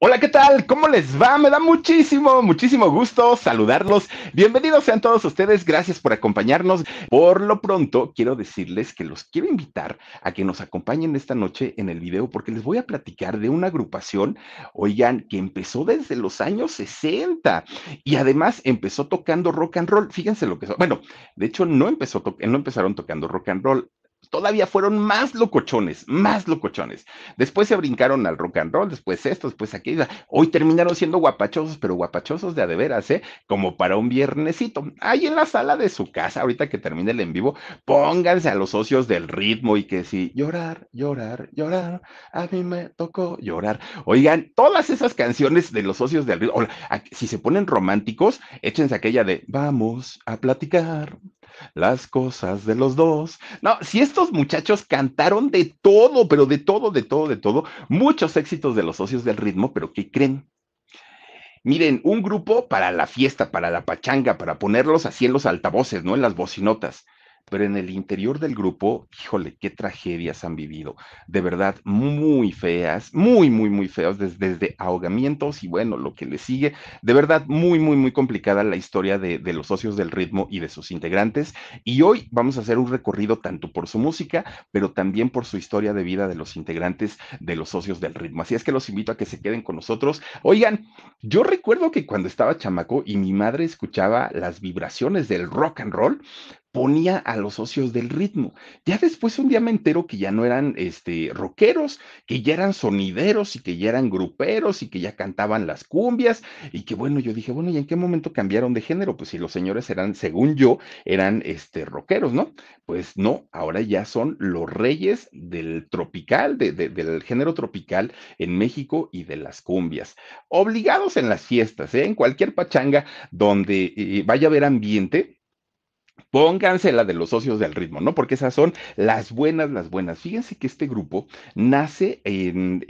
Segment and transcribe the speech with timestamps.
[0.00, 0.64] Hola, ¿qué tal?
[0.64, 1.38] ¿Cómo les va?
[1.38, 4.08] Me da muchísimo, muchísimo gusto saludarlos.
[4.32, 6.84] Bienvenidos sean todos ustedes, gracias por acompañarnos.
[7.10, 11.74] Por lo pronto, quiero decirles que los quiero invitar a que nos acompañen esta noche
[11.78, 14.38] en el video porque les voy a platicar de una agrupación,
[14.72, 17.64] oigan, que empezó desde los años 60
[18.04, 20.12] y además empezó tocando rock and roll.
[20.12, 20.76] Fíjense lo que es.
[20.78, 21.00] Bueno,
[21.34, 23.90] de hecho no empezó, no empezaron tocando rock and roll
[24.30, 27.06] todavía fueron más locochones, más locochones.
[27.36, 30.06] Después se brincaron al rock and roll, después esto, después aquello.
[30.28, 33.22] Hoy terminaron siendo guapachosos, pero guapachosos de a de veras, ¿eh?
[33.46, 34.84] Como para un viernesito.
[35.00, 38.54] Ahí en la sala de su casa, ahorita que termine el en vivo, pónganse a
[38.54, 43.80] los socios del ritmo y que si llorar, llorar, llorar, a mí me tocó llorar.
[44.04, 46.66] Oigan, todas esas canciones de los socios del ritmo,
[47.12, 51.18] si se ponen románticos, échense aquella de vamos a platicar
[51.74, 53.38] las cosas de los dos.
[53.62, 58.36] No, si estos muchachos cantaron de todo, pero de todo, de todo, de todo, muchos
[58.36, 60.48] éxitos de los socios del ritmo, pero ¿qué creen?
[61.64, 66.04] Miren, un grupo para la fiesta, para la pachanga, para ponerlos así en los altavoces,
[66.04, 66.14] ¿no?
[66.14, 67.04] En las bocinotas
[67.50, 70.96] pero en el interior del grupo, híjole, qué tragedias han vivido.
[71.26, 76.38] De verdad, muy feas, muy, muy, muy feas, desde, ahogamientos y bueno, lo que le
[76.38, 76.74] sigue.
[77.02, 80.60] De verdad, muy, muy, muy complicada la historia de, de, los socios del ritmo y
[80.60, 81.54] de sus integrantes.
[81.84, 85.56] Y hoy vamos a hacer un recorrido tanto por su música, pero también por su
[85.56, 88.42] historia de vida de los integrantes de los socios del ritmo.
[88.42, 90.22] Así es que los invito a que se queden con nosotros.
[90.42, 90.86] Oigan,
[91.22, 95.92] yo recuerdo que cuando estaba chamaco y mi madre escuchaba las vibraciones del rock and
[95.92, 96.22] roll,
[96.78, 98.54] ponía a los socios del ritmo.
[98.86, 102.72] Ya después un día me entero que ya no eran este, rockeros, que ya eran
[102.72, 107.18] sonideros y que ya eran gruperos y que ya cantaban las cumbias y que bueno,
[107.18, 109.16] yo dije, bueno, ¿y en qué momento cambiaron de género?
[109.16, 112.54] Pues si los señores eran, según yo, eran este, rockeros, ¿no?
[112.86, 119.24] Pues no, ahora ya son los reyes del tropical, del género tropical en México y
[119.24, 120.14] de las cumbias.
[120.46, 122.04] Obligados en las fiestas, ¿eh?
[122.04, 125.37] en cualquier pachanga donde eh, vaya a haber ambiente,
[126.30, 128.14] Pónganse la de los socios del ritmo, ¿no?
[128.14, 130.18] Porque esas son las buenas, las buenas.
[130.18, 132.84] Fíjense que este grupo nace en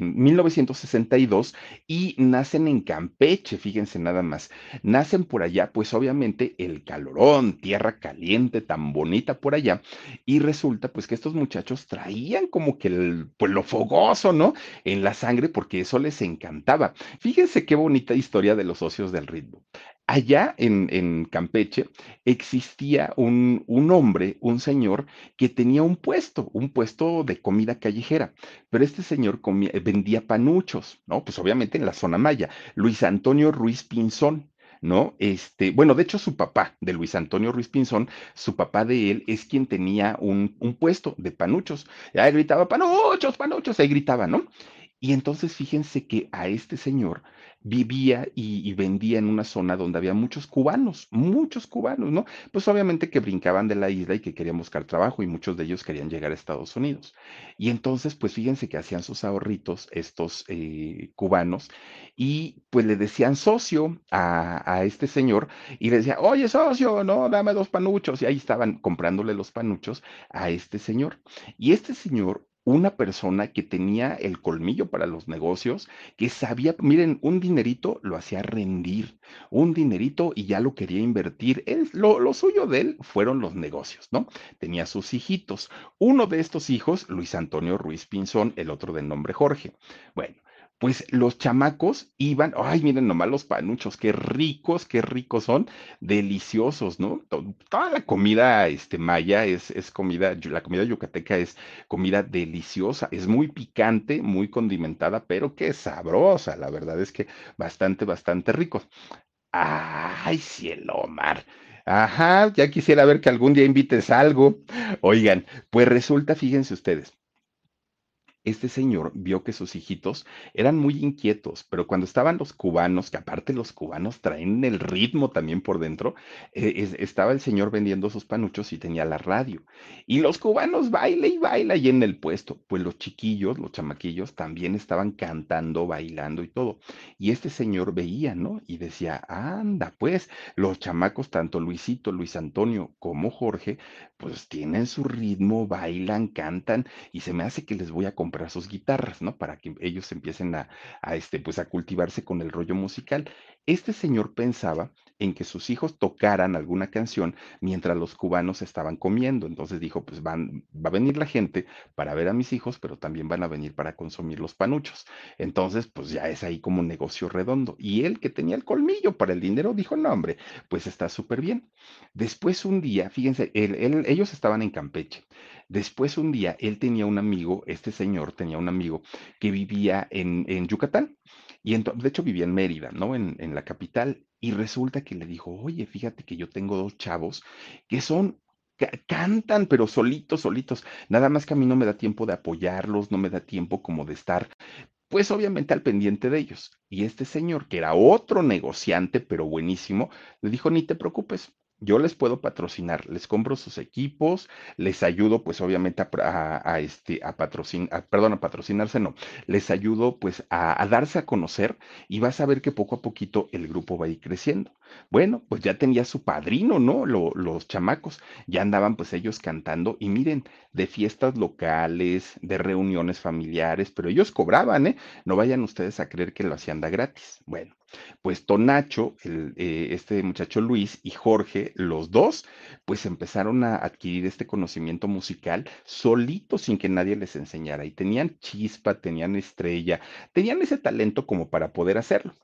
[0.00, 1.54] 1962
[1.86, 4.50] y nacen en Campeche, fíjense nada más.
[4.82, 9.80] Nacen por allá, pues obviamente el calorón, tierra caliente, tan bonita por allá.
[10.26, 14.52] Y resulta pues que estos muchachos traían como que el, pues lo fogoso, ¿no?
[14.84, 16.92] En la sangre porque eso les encantaba.
[17.18, 19.62] Fíjense qué bonita historia de los socios del ritmo.
[20.06, 21.88] Allá en, Campeche
[22.26, 25.06] existía un, hombre, un señor,
[25.36, 28.34] que tenía un puesto, un puesto de comida callejera,
[28.68, 29.40] pero este señor
[29.82, 31.24] vendía panuchos, ¿no?
[31.24, 34.50] Pues obviamente en la zona maya, Luis Antonio Ruiz Pinzón.
[34.82, 35.14] ¿no?
[35.18, 39.24] Este, bueno, de hecho, su papá, de Luis Antonio Ruiz Pinzón, su papá de él
[39.26, 41.86] es quien tenía un, un puesto de panuchos.
[42.12, 44.44] Ya gritaba, panuchos, panuchos, ahí gritaba, ¿no?
[45.04, 47.22] Y entonces fíjense que a este señor
[47.60, 52.24] vivía y, vendía en una zona donde había muchos cubanos, muchos cubanos, ¿no?
[52.52, 55.64] Pues obviamente que brincaban de la isla y que querían buscar trabajo y muchos de
[55.64, 57.14] ellos querían llegar a Estados Unidos.
[57.58, 61.68] Y entonces, pues fíjense que hacían sus ahorritos estos eh, cubanos
[62.16, 65.48] y pues le decían socio a, a, este señor
[65.78, 68.22] y le decía, oye socio, no, dame dos panuchos.
[68.22, 71.20] Y ahí estaban comprándole los panuchos a este señor.
[71.58, 77.18] Y este señor una persona que tenía el colmillo para los negocios, que sabía, miren,
[77.22, 79.18] un dinerito lo hacía rendir,
[79.50, 81.64] un dinerito y ya lo quería invertir.
[81.92, 84.26] lo, lo, suyo de él fueron los negocios, ¿no?
[84.58, 85.70] Tenía sus hijitos.
[85.98, 89.74] Uno de estos hijos, Luis Antonio Ruiz Pinzón, el otro de nombre Jorge.
[90.14, 90.36] Bueno,
[90.78, 95.68] pues los chamacos iban, ay, miren nomás los panuchos, qué ricos, qué ricos son,
[96.00, 97.22] deliciosos, ¿no?
[97.70, 101.56] Toda la comida este, maya es, es comida, la comida yucateca es
[101.88, 107.26] comida deliciosa, es muy picante, muy condimentada, pero qué sabrosa, la verdad es que
[107.56, 108.88] bastante, bastante ricos.
[109.52, 111.44] Ay, cielo, mar.
[111.86, 114.58] Ajá, ya quisiera ver que algún día invites algo.
[115.00, 117.16] Oigan, pues resulta, fíjense ustedes,
[118.44, 123.16] este señor vio que sus hijitos eran muy inquietos, pero cuando estaban los cubanos, que
[123.16, 126.14] aparte los cubanos traen el ritmo también por dentro,
[126.52, 129.62] eh, estaba el señor vendiendo sus panuchos y tenía la radio.
[130.06, 132.60] Y los cubanos baila y baila ahí en el puesto.
[132.66, 136.78] Pues los chiquillos, los chamaquillos, también estaban cantando, bailando y todo.
[137.18, 138.60] Y este señor veía, ¿no?
[138.66, 143.78] Y decía, anda, pues los chamacos, tanto Luisito, Luis Antonio como Jorge,
[144.18, 148.33] pues tienen su ritmo, bailan, cantan y se me hace que les voy a comprar
[148.34, 149.36] comprar sus guitarras, ¿no?
[149.36, 150.68] Para que ellos empiecen a,
[151.02, 153.30] a, este, pues a cultivarse con el rollo musical.
[153.64, 154.90] Este señor pensaba
[155.20, 159.46] en que sus hijos tocaran alguna canción mientras los cubanos estaban comiendo.
[159.46, 162.98] Entonces dijo, pues van, va a venir la gente para ver a mis hijos, pero
[162.98, 165.06] también van a venir para consumir los panuchos.
[165.38, 167.76] Entonces, pues ya es ahí como un negocio redondo.
[167.78, 170.38] Y él que tenía el colmillo para el dinero, dijo, no, hombre,
[170.68, 171.70] pues está súper bien.
[172.12, 175.24] Después un día, fíjense, ellos estaban en Campeche.
[175.68, 179.02] Después un día, él tenía un amigo, este señor tenía un amigo
[179.40, 181.16] que vivía en, en Yucatán.
[181.62, 183.14] Y de hecho vivía en Mérida, ¿no?
[183.14, 184.26] En, en la capital.
[184.40, 187.42] Y resulta que le dijo, oye, fíjate que yo tengo dos chavos
[187.88, 188.38] que son
[189.06, 190.84] cantan, pero solitos, solitos.
[191.08, 193.82] Nada más que a mí no me da tiempo de apoyarlos, no me da tiempo
[193.82, 194.48] como de estar,
[195.08, 196.72] pues obviamente al pendiente de ellos.
[196.88, 200.10] Y este señor, que era otro negociante, pero buenísimo,
[200.40, 201.52] le dijo, ni te preocupes,
[201.84, 207.36] yo les puedo patrocinar, les compro sus equipos, les ayudo pues obviamente a, este, a
[207.36, 209.14] patrocinar, perdón, a patrocinarse, no,
[209.46, 211.78] les ayudo pues a, darse a conocer
[212.08, 214.72] y vas a ver que poco a poquito el grupo va a ir creciendo.
[215.10, 217.04] Bueno, pues ya tenía su padrino, ¿no?
[217.06, 223.90] los chamacos, ya andaban pues ellos cantando y miren, de fiestas locales, de reuniones familiares,
[223.90, 224.96] pero ellos cobraban, ¿eh?
[225.24, 227.40] No vayan ustedes a creer que lo hacían de gratis.
[227.46, 227.74] Bueno,
[228.22, 232.44] pues Tonacho, eh, este muchacho Luis y Jorge, los dos,
[232.84, 238.38] pues empezaron a adquirir este conocimiento musical solitos sin que nadie les enseñara y tenían
[238.40, 240.00] chispa, tenían estrella,
[240.32, 242.34] tenían ese talento como para poder hacerlo.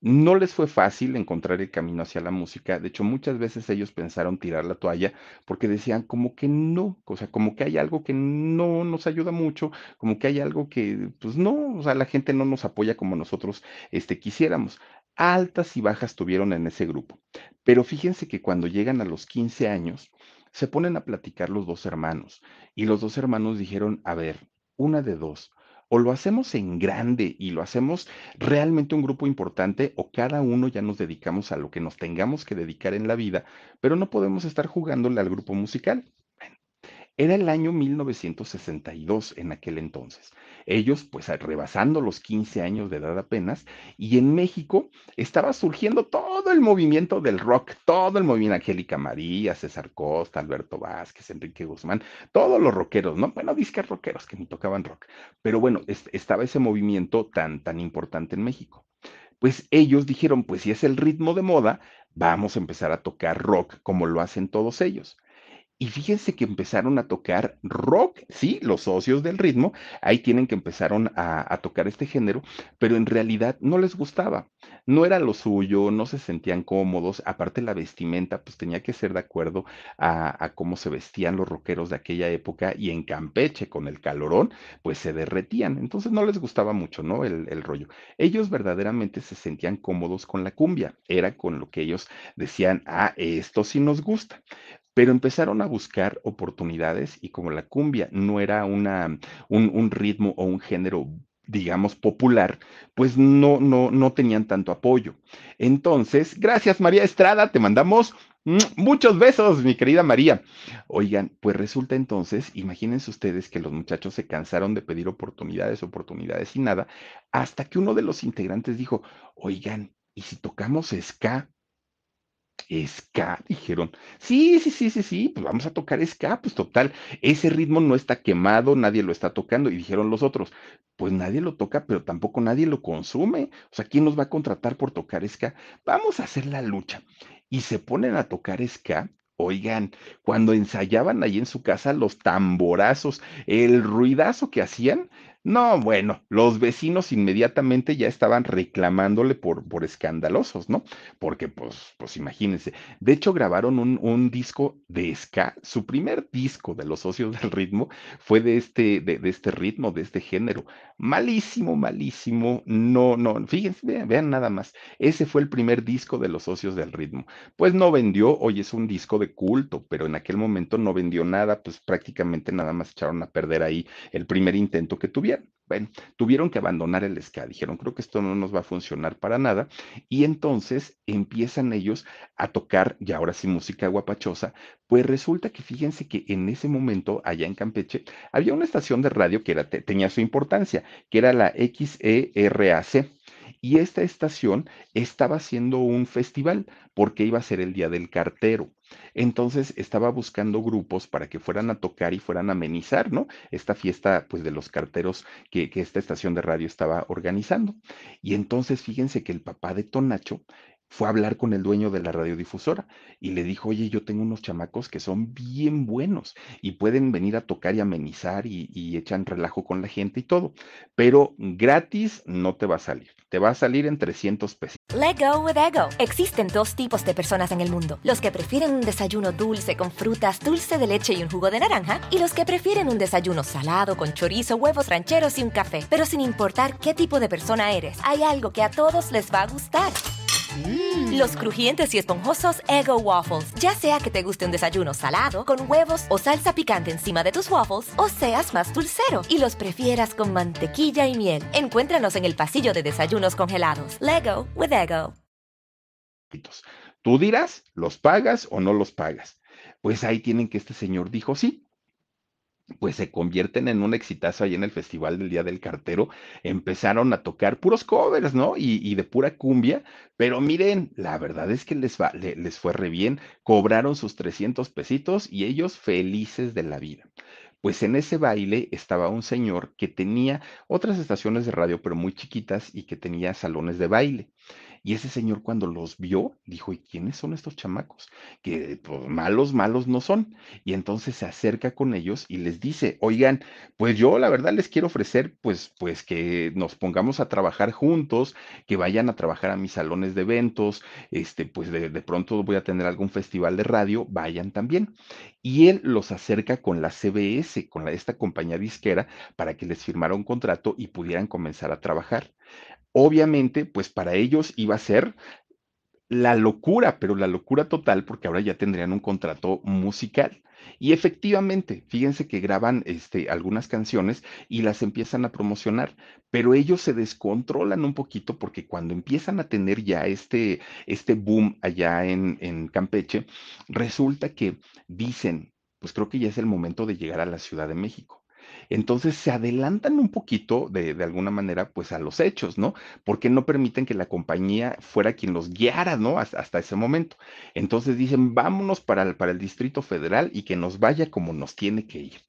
[0.00, 2.78] No les fue fácil encontrar el camino hacia la música.
[2.78, 5.12] De hecho, muchas veces ellos pensaron tirar la toalla
[5.46, 9.32] porque decían como que no, o sea, como que hay algo que no nos ayuda
[9.32, 12.96] mucho, como que hay algo que, pues no, o sea, la gente no nos apoya
[12.96, 14.78] como nosotros este, quisiéramos.
[15.16, 17.18] Altas y bajas tuvieron en ese grupo.
[17.64, 20.10] Pero fíjense que cuando llegan a los 15 años,
[20.52, 22.42] se ponen a platicar los dos hermanos
[22.74, 25.50] y los dos hermanos dijeron, a ver, una de dos
[25.88, 28.08] o lo hacemos en grande y lo hacemos
[28.38, 32.44] realmente un grupo importante o cada uno ya nos dedicamos a lo que nos tengamos
[32.44, 33.44] que dedicar en la vida,
[33.80, 36.04] pero no podemos estar jugándole al grupo musical.
[37.18, 40.32] Era el año 1962 en aquel entonces.
[40.66, 43.64] Ellos, pues rebasando los 15 años de edad apenas,
[43.96, 49.54] y en México estaba surgiendo todo el movimiento del rock, todo el movimiento Angélica María,
[49.54, 52.02] César Costa, Alberto Vázquez, Enrique Guzmán,
[52.32, 53.32] todos los rockeros, ¿no?
[53.32, 55.06] Bueno, disques rockeros que ni tocaban rock,
[55.40, 58.84] pero bueno, estaba ese movimiento tan, tan importante en México.
[59.38, 61.80] Pues ellos dijeron, pues si es el ritmo de moda,
[62.14, 65.16] vamos a empezar a tocar rock como lo hacen todos ellos.
[65.78, 70.54] Y fíjense que empezaron a tocar rock, sí, los socios del ritmo, ahí tienen que
[70.54, 72.42] empezaron a, tocar este género,
[72.78, 74.48] pero en realidad no les gustaba,
[74.86, 79.12] no era lo suyo, no se sentían cómodos, aparte la vestimenta, pues tenía que ser
[79.12, 79.66] de acuerdo
[79.98, 84.54] a, cómo se vestían los rockeros de aquella época y en Campeche con el calorón,
[84.82, 87.24] pues se derretían, entonces no les gustaba mucho, ¿no?
[87.24, 87.88] El, el rollo.
[88.16, 93.12] Ellos verdaderamente se sentían cómodos con la cumbia, era con lo que ellos decían, ah,
[93.18, 94.42] esto sí nos gusta
[94.96, 99.18] pero empezaron a buscar oportunidades y como la cumbia no era una,
[99.50, 101.06] un, ritmo o un género
[101.46, 102.58] digamos, popular,
[102.94, 105.14] pues no, no, no tenían tanto apoyo.
[105.58, 108.14] Entonces, gracias María Estrada, te mandamos
[108.76, 110.42] muchos besos, mi querida María.
[110.86, 116.56] Oigan, pues resulta entonces, imagínense ustedes que los muchachos se cansaron de pedir oportunidades, oportunidades
[116.56, 116.86] y nada,
[117.32, 119.02] hasta que uno de los integrantes dijo,
[119.34, 121.50] oigan, ¿y si tocamos ska?
[122.86, 123.90] Ska, dijeron.
[124.18, 127.94] Sí, sí, sí, sí, sí, pues vamos a tocar ska, pues total, ese ritmo no
[127.94, 129.70] está quemado, nadie lo está tocando.
[129.70, 130.52] Y dijeron los otros,
[130.96, 133.50] pues nadie lo toca, pero tampoco nadie lo consume.
[133.70, 135.54] O sea, ¿quién nos va a contratar por tocar ska?
[135.84, 137.02] Vamos a hacer la lucha.
[137.48, 139.10] Y se ponen a tocar ska.
[139.38, 145.10] Oigan, cuando ensayaban ahí en su casa los tamborazos, el ruidazo que hacían,
[145.48, 150.82] No, bueno, los vecinos inmediatamente ya estaban reclamándole por, por escandalosos, ¿no?
[151.20, 152.72] Porque, pues, pues imagínense.
[152.98, 155.54] De hecho, grabaron un, un disco de ska.
[155.62, 157.88] Su primer disco de los socios del ritmo
[158.18, 160.64] fue de este, de, de este ritmo, de este género.
[160.98, 162.64] Malísimo, malísimo.
[162.66, 164.74] No, no, fíjense, vean, vean nada más.
[164.98, 167.24] Ese fue el primer disco de los socios del ritmo.
[167.54, 171.24] Pues no vendió, hoy es un disco de culto, pero en aquel momento no vendió
[171.24, 175.35] nada, pues prácticamente nada más echaron a perder ahí el primer intento que tuvieron.
[175.68, 179.18] Bueno, tuvieron que abandonar el ska, dijeron, creo que esto no nos va a funcionar
[179.18, 179.68] para nada,
[180.08, 184.54] y entonces empiezan ellos a tocar, y ahora sí, música guapachosa,
[184.86, 189.08] pues resulta que fíjense que en ese momento, allá en Campeche, había una estación de
[189.08, 193.10] radio que era, tenía su importancia, que era la XERAC,
[193.60, 198.70] y esta estación estaba haciendo un festival porque iba a ser el Día del Cartero.
[199.14, 203.26] Entonces estaba buscando grupos para que fueran a tocar y fueran a amenizar, ¿no?
[203.50, 207.74] Esta fiesta, pues, de los carteros que, que esta estación de radio estaba organizando.
[208.22, 210.42] Y entonces fíjense que el papá de Tonacho
[210.88, 212.86] fue a hablar con el dueño de la radiodifusora
[213.20, 217.36] y le dijo, oye, yo tengo unos chamacos que son bien buenos y pueden venir
[217.36, 220.54] a tocar y amenizar y, y, echan relajo con la gente y todo,
[220.94, 224.76] pero gratis no te va a salir, te va a salir en 300 pesos.
[224.94, 225.88] Let go with ego.
[225.98, 229.90] Existen dos tipos de personas en el mundo, los que prefieren un desayuno dulce con
[229.90, 233.42] frutas, dulce de leche y un jugo de naranja, y los que prefieren un desayuno
[233.44, 235.84] salado con chorizo, huevos rancheros y un café.
[235.90, 239.42] Pero sin importar qué tipo de persona eres, hay algo que a todos les va
[239.42, 239.92] a gustar.
[240.64, 241.18] Mm.
[241.18, 243.52] Los crujientes y esponjosos Ego Waffles.
[243.54, 247.32] Ya sea que te guste un desayuno salado, con huevos o salsa picante encima de
[247.32, 251.42] tus waffles, o seas más dulcero y los prefieras con mantequilla y miel.
[251.52, 253.98] Encuéntranos en el pasillo de desayunos congelados.
[254.00, 255.14] Lego with Ego.
[257.02, 259.38] Tú dirás, ¿los pagas o no los pagas?
[259.80, 261.65] Pues ahí tienen que este señor dijo sí,
[262.78, 266.08] pues se convierten en un exitazo ahí en el Festival del Día del Cartero.
[266.42, 268.56] Empezaron a tocar puros covers, ¿no?
[268.56, 269.84] Y, y de pura cumbia,
[270.16, 274.16] pero miren, la verdad es que les, va, le, les fue re bien, cobraron sus
[274.16, 277.04] 300 pesitos y ellos felices de la vida.
[277.60, 282.12] Pues en ese baile estaba un señor que tenía otras estaciones de radio, pero muy
[282.14, 284.30] chiquitas y que tenía salones de baile.
[284.86, 288.08] Y ese señor cuando los vio, dijo, ¿y quiénes son estos chamacos?
[288.40, 290.36] Que pues, malos, malos no son.
[290.62, 293.42] Y entonces se acerca con ellos y les dice, oigan,
[293.76, 298.36] pues yo la verdad les quiero ofrecer, pues, pues que nos pongamos a trabajar juntos,
[298.68, 302.54] que vayan a trabajar a mis salones de eventos, este, pues de, de pronto voy
[302.54, 304.94] a tener algún festival de radio, vayan también.
[305.42, 309.82] Y él los acerca con la CBS, con la, esta compañía disquera, para que les
[309.84, 312.32] firmara un contrato y pudieran comenzar a trabajar.
[312.98, 315.14] Obviamente, pues para ellos iba a ser
[316.08, 320.42] la locura, pero la locura total, porque ahora ya tendrían un contrato musical.
[320.78, 325.94] Y efectivamente, fíjense que graban este, algunas canciones y las empiezan a promocionar,
[326.30, 331.58] pero ellos se descontrolan un poquito porque cuando empiezan a tener ya este, este boom
[331.60, 333.26] allá en, en Campeche,
[333.68, 337.68] resulta que dicen, pues creo que ya es el momento de llegar a la Ciudad
[337.68, 338.25] de México.
[338.70, 342.74] Entonces se adelantan un poquito de, de, alguna manera pues a los hechos, ¿no?
[343.04, 346.18] Porque no permiten que la compañía fuera quien los guiara, ¿no?
[346.18, 347.16] Hasta, ese momento.
[347.54, 351.54] Entonces dicen, vámonos para el, para el Distrito Federal y que nos vaya como nos
[351.56, 352.22] tiene que ir.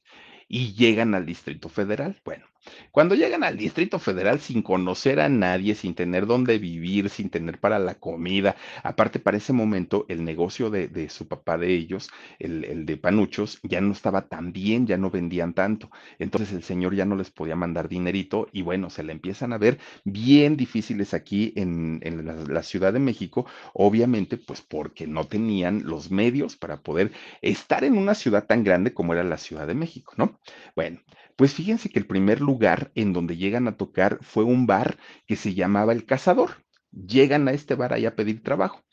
[0.47, 2.21] Y llegan al Distrito Federal.
[2.23, 2.45] Bueno,
[2.91, 7.59] cuando llegan al Distrito Federal sin conocer a nadie, sin tener dónde vivir, sin tener
[7.59, 12.09] para la comida, aparte para ese momento el negocio de, su papá de ellos,
[12.39, 15.89] el, de Panuchos, ya no estaba tan bien, ya no vendían tanto.
[16.19, 19.57] Entonces el señor ya no les podía mandar dinerito y bueno, se le empiezan a
[19.57, 21.99] ver bien difíciles aquí en,
[22.47, 27.97] la Ciudad de México, obviamente pues porque no tenían los medios para poder estar en
[27.97, 30.39] una ciudad tan grande como era la Ciudad de México, ¿no?
[30.75, 30.99] Bueno,
[31.37, 35.37] pues fíjense que el primer lugar en donde llegan a tocar fue un bar que
[35.37, 36.65] se llamaba El Cazador.
[36.91, 38.83] Llegan a este bar ahí a pedir trabajo.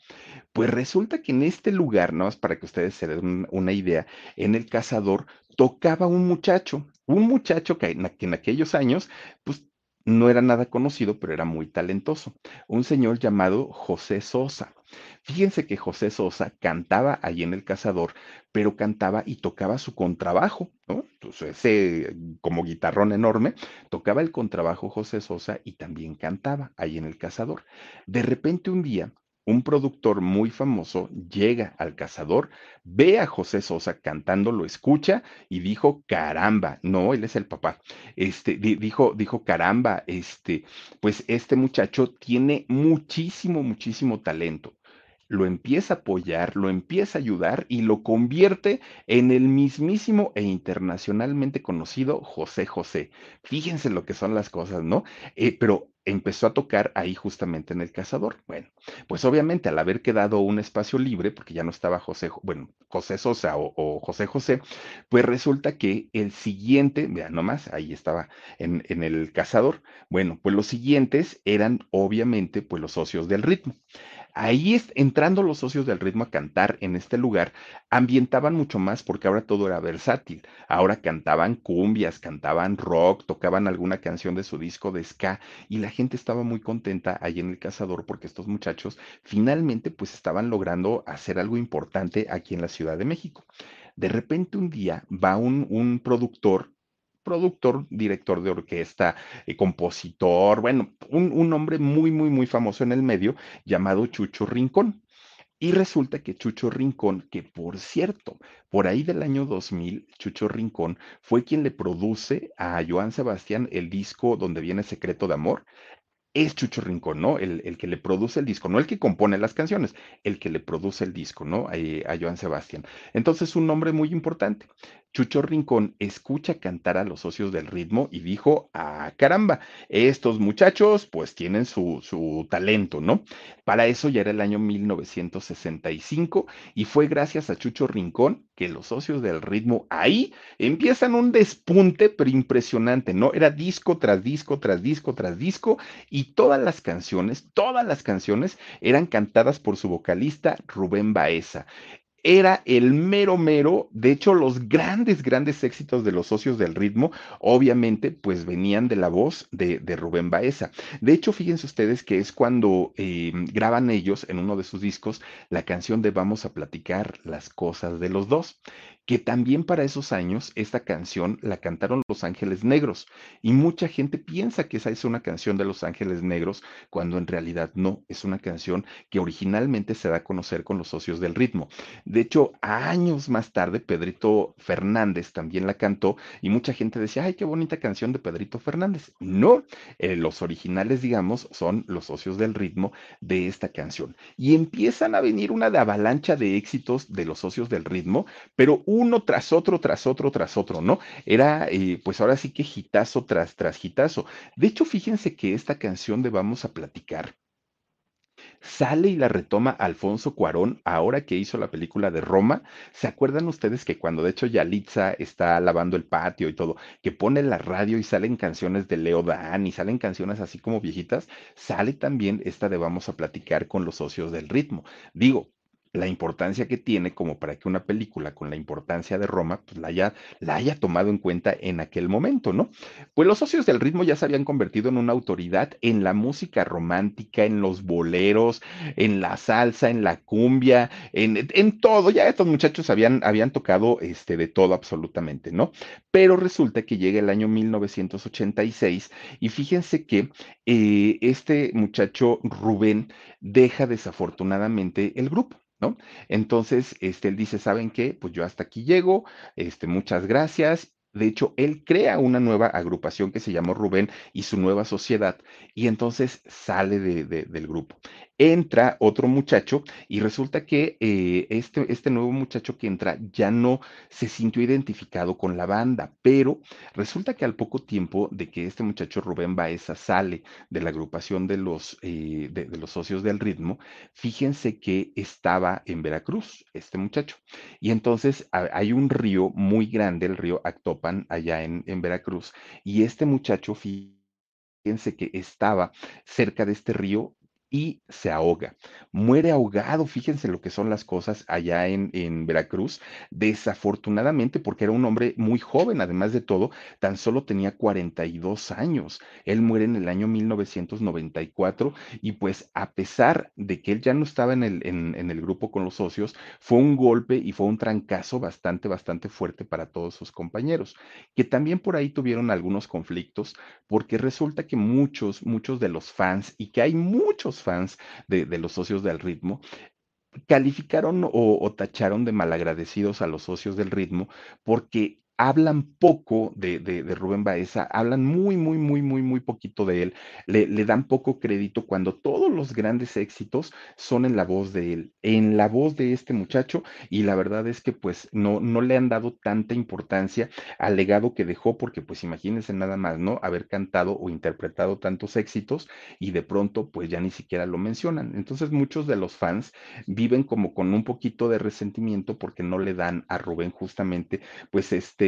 [0.53, 4.07] Pues resulta que en este lugar, nada más para que ustedes se den una idea,
[4.35, 5.25] en El Cazador
[5.57, 9.09] tocaba un muchacho, un muchacho que en, en aquellos años,
[9.43, 9.65] pues
[10.05, 12.35] no era nada conocido, pero era muy talentoso,
[12.67, 14.73] un señor llamado José Sosa.
[15.23, 18.13] Fíjense que José Sosa cantaba ahí en El Cazador,
[18.51, 21.03] pero cantaba y tocaba su contrabajo, ¿no?
[21.13, 23.55] Entonces, ese como guitarrón enorme,
[23.89, 27.63] tocaba el contrabajo José Sosa y también cantaba ahí en El Cazador.
[28.05, 29.11] De repente un día,
[29.45, 32.49] un productor muy famoso llega al cazador,
[32.83, 37.79] ve a José Sosa cantando, lo escucha y dijo, caramba, no, él es el papá.
[38.15, 40.65] Este, di, dijo, dijo, caramba, este,
[40.99, 44.73] pues este muchacho tiene muchísimo, muchísimo talento
[45.27, 50.43] lo empieza a apoyar, lo empieza a ayudar y lo convierte en el mismísimo e
[50.43, 53.09] internacionalmente conocido José José.
[53.43, 55.03] Fíjense lo que son las cosas, ¿no?
[55.35, 58.37] Eh, pero empezó a tocar ahí justamente en el cazador.
[58.47, 58.67] Bueno,
[59.07, 63.17] pues obviamente al haber quedado un espacio libre, porque ya no estaba José, bueno, José
[63.17, 64.61] Sosa o, José José,
[65.09, 68.29] pues resulta que el siguiente, vean nomás, ahí estaba
[68.59, 69.81] en, en el cazador.
[70.09, 73.73] Bueno, pues los siguientes eran obviamente pues los socios del ritmo.
[74.37, 77.53] Ahí entrando los socios del ritmo a cantar en este lugar,
[77.89, 80.43] ambientaban mucho más porque ahora todo era versátil.
[80.67, 85.39] Ahora cantaban cumbias, cantaban rock, tocaban alguna canción de su disco de ska
[85.69, 90.13] y la gente estaba muy contenta ahí en el cazador porque estos muchachos finalmente pues
[90.13, 93.45] estaban logrando hacer algo importante aquí en la Ciudad de México.
[93.95, 96.74] De repente un día va un, un productor
[97.25, 99.15] productor, director de orquesta,
[99.47, 104.45] eh, compositor, bueno, un, un hombre muy, muy, muy famoso en el medio llamado Chucho
[104.45, 105.01] Rincón.
[105.59, 108.37] Y resulta que Chucho Rincón, que por cierto,
[108.69, 113.89] por ahí del año 2000, Chucho Rincón fue quien le produce a Joan Sebastián el
[113.89, 115.65] disco donde viene Secreto de Amor.
[116.33, 117.39] Es Chucho Rincón, ¿no?
[117.39, 120.49] El, el que le produce el disco, no el que compone las canciones, el que
[120.49, 121.67] le produce el disco, ¿no?
[121.69, 121.73] A,
[122.11, 122.85] a Joan Sebastián.
[123.13, 124.67] Entonces, un nombre muy importante.
[125.15, 131.05] Chucho Rincón escucha cantar a los socios del ritmo y dijo, ah, caramba, estos muchachos
[131.05, 133.23] pues tienen su, su, talento, ¿no?
[133.63, 138.87] Para eso ya era el año 1965 y fue gracias a Chucho Rincón que los
[138.87, 143.31] socios del ritmo ahí empiezan un despunte, pero impresionante, ¿no?
[143.33, 145.77] Era disco tras disco, tras disco, tras disco
[146.09, 151.67] y todas las canciones, todas las canciones eran cantadas por su vocalista Rubén Baeza
[152.25, 157.11] era el mero mero, de hecho los grandes, grandes éxitos de los socios del ritmo,
[157.39, 160.71] obviamente, pues venían de la voz de, de Rubén Baeza.
[161.01, 165.21] De hecho, fíjense ustedes que es cuando eh, graban ellos en uno de sus discos
[165.49, 168.59] la canción de Vamos a platicar las cosas de los dos
[169.05, 173.07] que también para esos años esta canción la cantaron Los Ángeles Negros
[173.41, 177.27] y mucha gente piensa que esa es una canción de Los Ángeles Negros cuando en
[177.27, 181.35] realidad no, es una canción que originalmente se da a conocer con los socios del
[181.35, 181.69] ritmo.
[182.05, 187.35] De hecho, años más tarde Pedrito Fernández también la cantó y mucha gente decía, ay,
[187.35, 189.11] qué bonita canción de Pedrito Fernández.
[189.19, 189.63] No,
[189.99, 194.15] eh, los originales, digamos, son los socios del ritmo de esta canción.
[194.37, 199.23] Y empiezan a venir una avalancha de éxitos de los socios del ritmo, pero uno
[199.23, 200.99] tras otro, tras otro, tras otro, ¿no?
[201.25, 204.25] Era, eh, pues ahora sí que gitazo tras, tras gitazo.
[204.55, 207.35] De hecho, fíjense que esta canción de Vamos a platicar
[208.61, 212.63] sale y la retoma Alfonso Cuarón, ahora que hizo la película de Roma.
[212.91, 217.11] ¿Se acuerdan ustedes que cuando de hecho Yalitza está lavando el patio y todo, que
[217.11, 221.27] pone la radio y salen canciones de Leo Dan y salen canciones así como viejitas?
[221.55, 224.83] Sale también esta de Vamos a platicar con los socios del ritmo.
[225.13, 225.49] Digo,
[225.95, 229.77] la importancia que tiene como para que una película con la importancia de Roma pues
[229.77, 232.69] la haya, la haya tomado en cuenta en aquel momento, ¿no?
[233.13, 236.63] Pues los socios del ritmo ya se habían convertido en una autoridad en la música
[236.63, 238.61] romántica, en los boleros,
[238.95, 242.09] en la salsa, en la cumbia, en, en todo.
[242.09, 245.71] Ya estos muchachos habían, habían tocado este, de todo absolutamente, ¿no?
[246.11, 250.29] Pero resulta que llega el año 1986 y fíjense que
[250.65, 255.64] eh, este muchacho Rubén deja desafortunadamente el grupo.
[255.79, 255.97] ¿No?
[256.29, 258.13] Entonces, este, él dice, ¿saben qué?
[258.13, 260.93] Pues yo hasta aquí llego, este, muchas gracias.
[261.13, 265.39] De hecho, él crea una nueva agrupación que se llamó Rubén y su nueva sociedad,
[265.73, 267.97] y entonces sale de, de, del grupo
[268.37, 273.79] entra otro muchacho y resulta que eh, este, este nuevo muchacho que entra ya no
[274.09, 276.59] se sintió identificado con la banda, pero
[276.93, 281.47] resulta que al poco tiempo de que este muchacho Rubén Baeza sale de la agrupación
[281.47, 283.79] de los, eh, de, los socios del ritmo,
[284.13, 287.37] fíjense que estaba en Veracruz, este muchacho.
[287.79, 293.03] Y entonces hay un río muy grande, el río Actopan, allá en, en Veracruz, y
[293.03, 295.91] este muchacho, fíjense que estaba
[296.25, 297.35] cerca de este río
[297.69, 298.75] y se ahoga.
[299.11, 303.01] Muere ahogado, fíjense lo que son las cosas allá en, en, Veracruz,
[303.31, 309.19] desafortunadamente porque era un hombre muy joven, además de todo, tan solo tenía 42 años.
[309.45, 314.23] Él muere en el año 1994 y pues a pesar de que él ya no
[314.23, 317.67] estaba en el, en, en el grupo con los socios, fue un golpe y fue
[317.67, 320.95] un trancazo bastante, bastante fuerte para todos sus compañeros,
[321.35, 323.55] que también por ahí tuvieron algunos conflictos
[323.87, 328.71] porque resulta que muchos, muchos de los fans y que hay muchos fans de, los
[328.73, 329.61] socios del ritmo,
[330.47, 334.27] calificaron o, o, tacharon de malagradecidos a los socios del ritmo
[334.63, 340.03] porque hablan poco de, de, Rubén Baeza, hablan muy, muy, muy, muy, muy poquito de
[340.03, 340.13] él,
[340.47, 344.93] le, le dan poco crédito cuando todos los grandes éxitos son en la voz de
[344.93, 348.81] él, en la voz de este muchacho, y la verdad es que pues no, no
[348.81, 353.39] le han dado tanta importancia al legado que dejó, porque pues imagínense nada más, ¿no?
[353.43, 355.87] Haber cantado o interpretado tantos éxitos
[356.19, 358.33] y de pronto pues ya ni siquiera lo mencionan.
[358.35, 359.73] Entonces muchos de los fans
[360.07, 364.91] viven como con un poquito de resentimiento porque no le dan a Rubén justamente pues
[364.93, 365.24] este,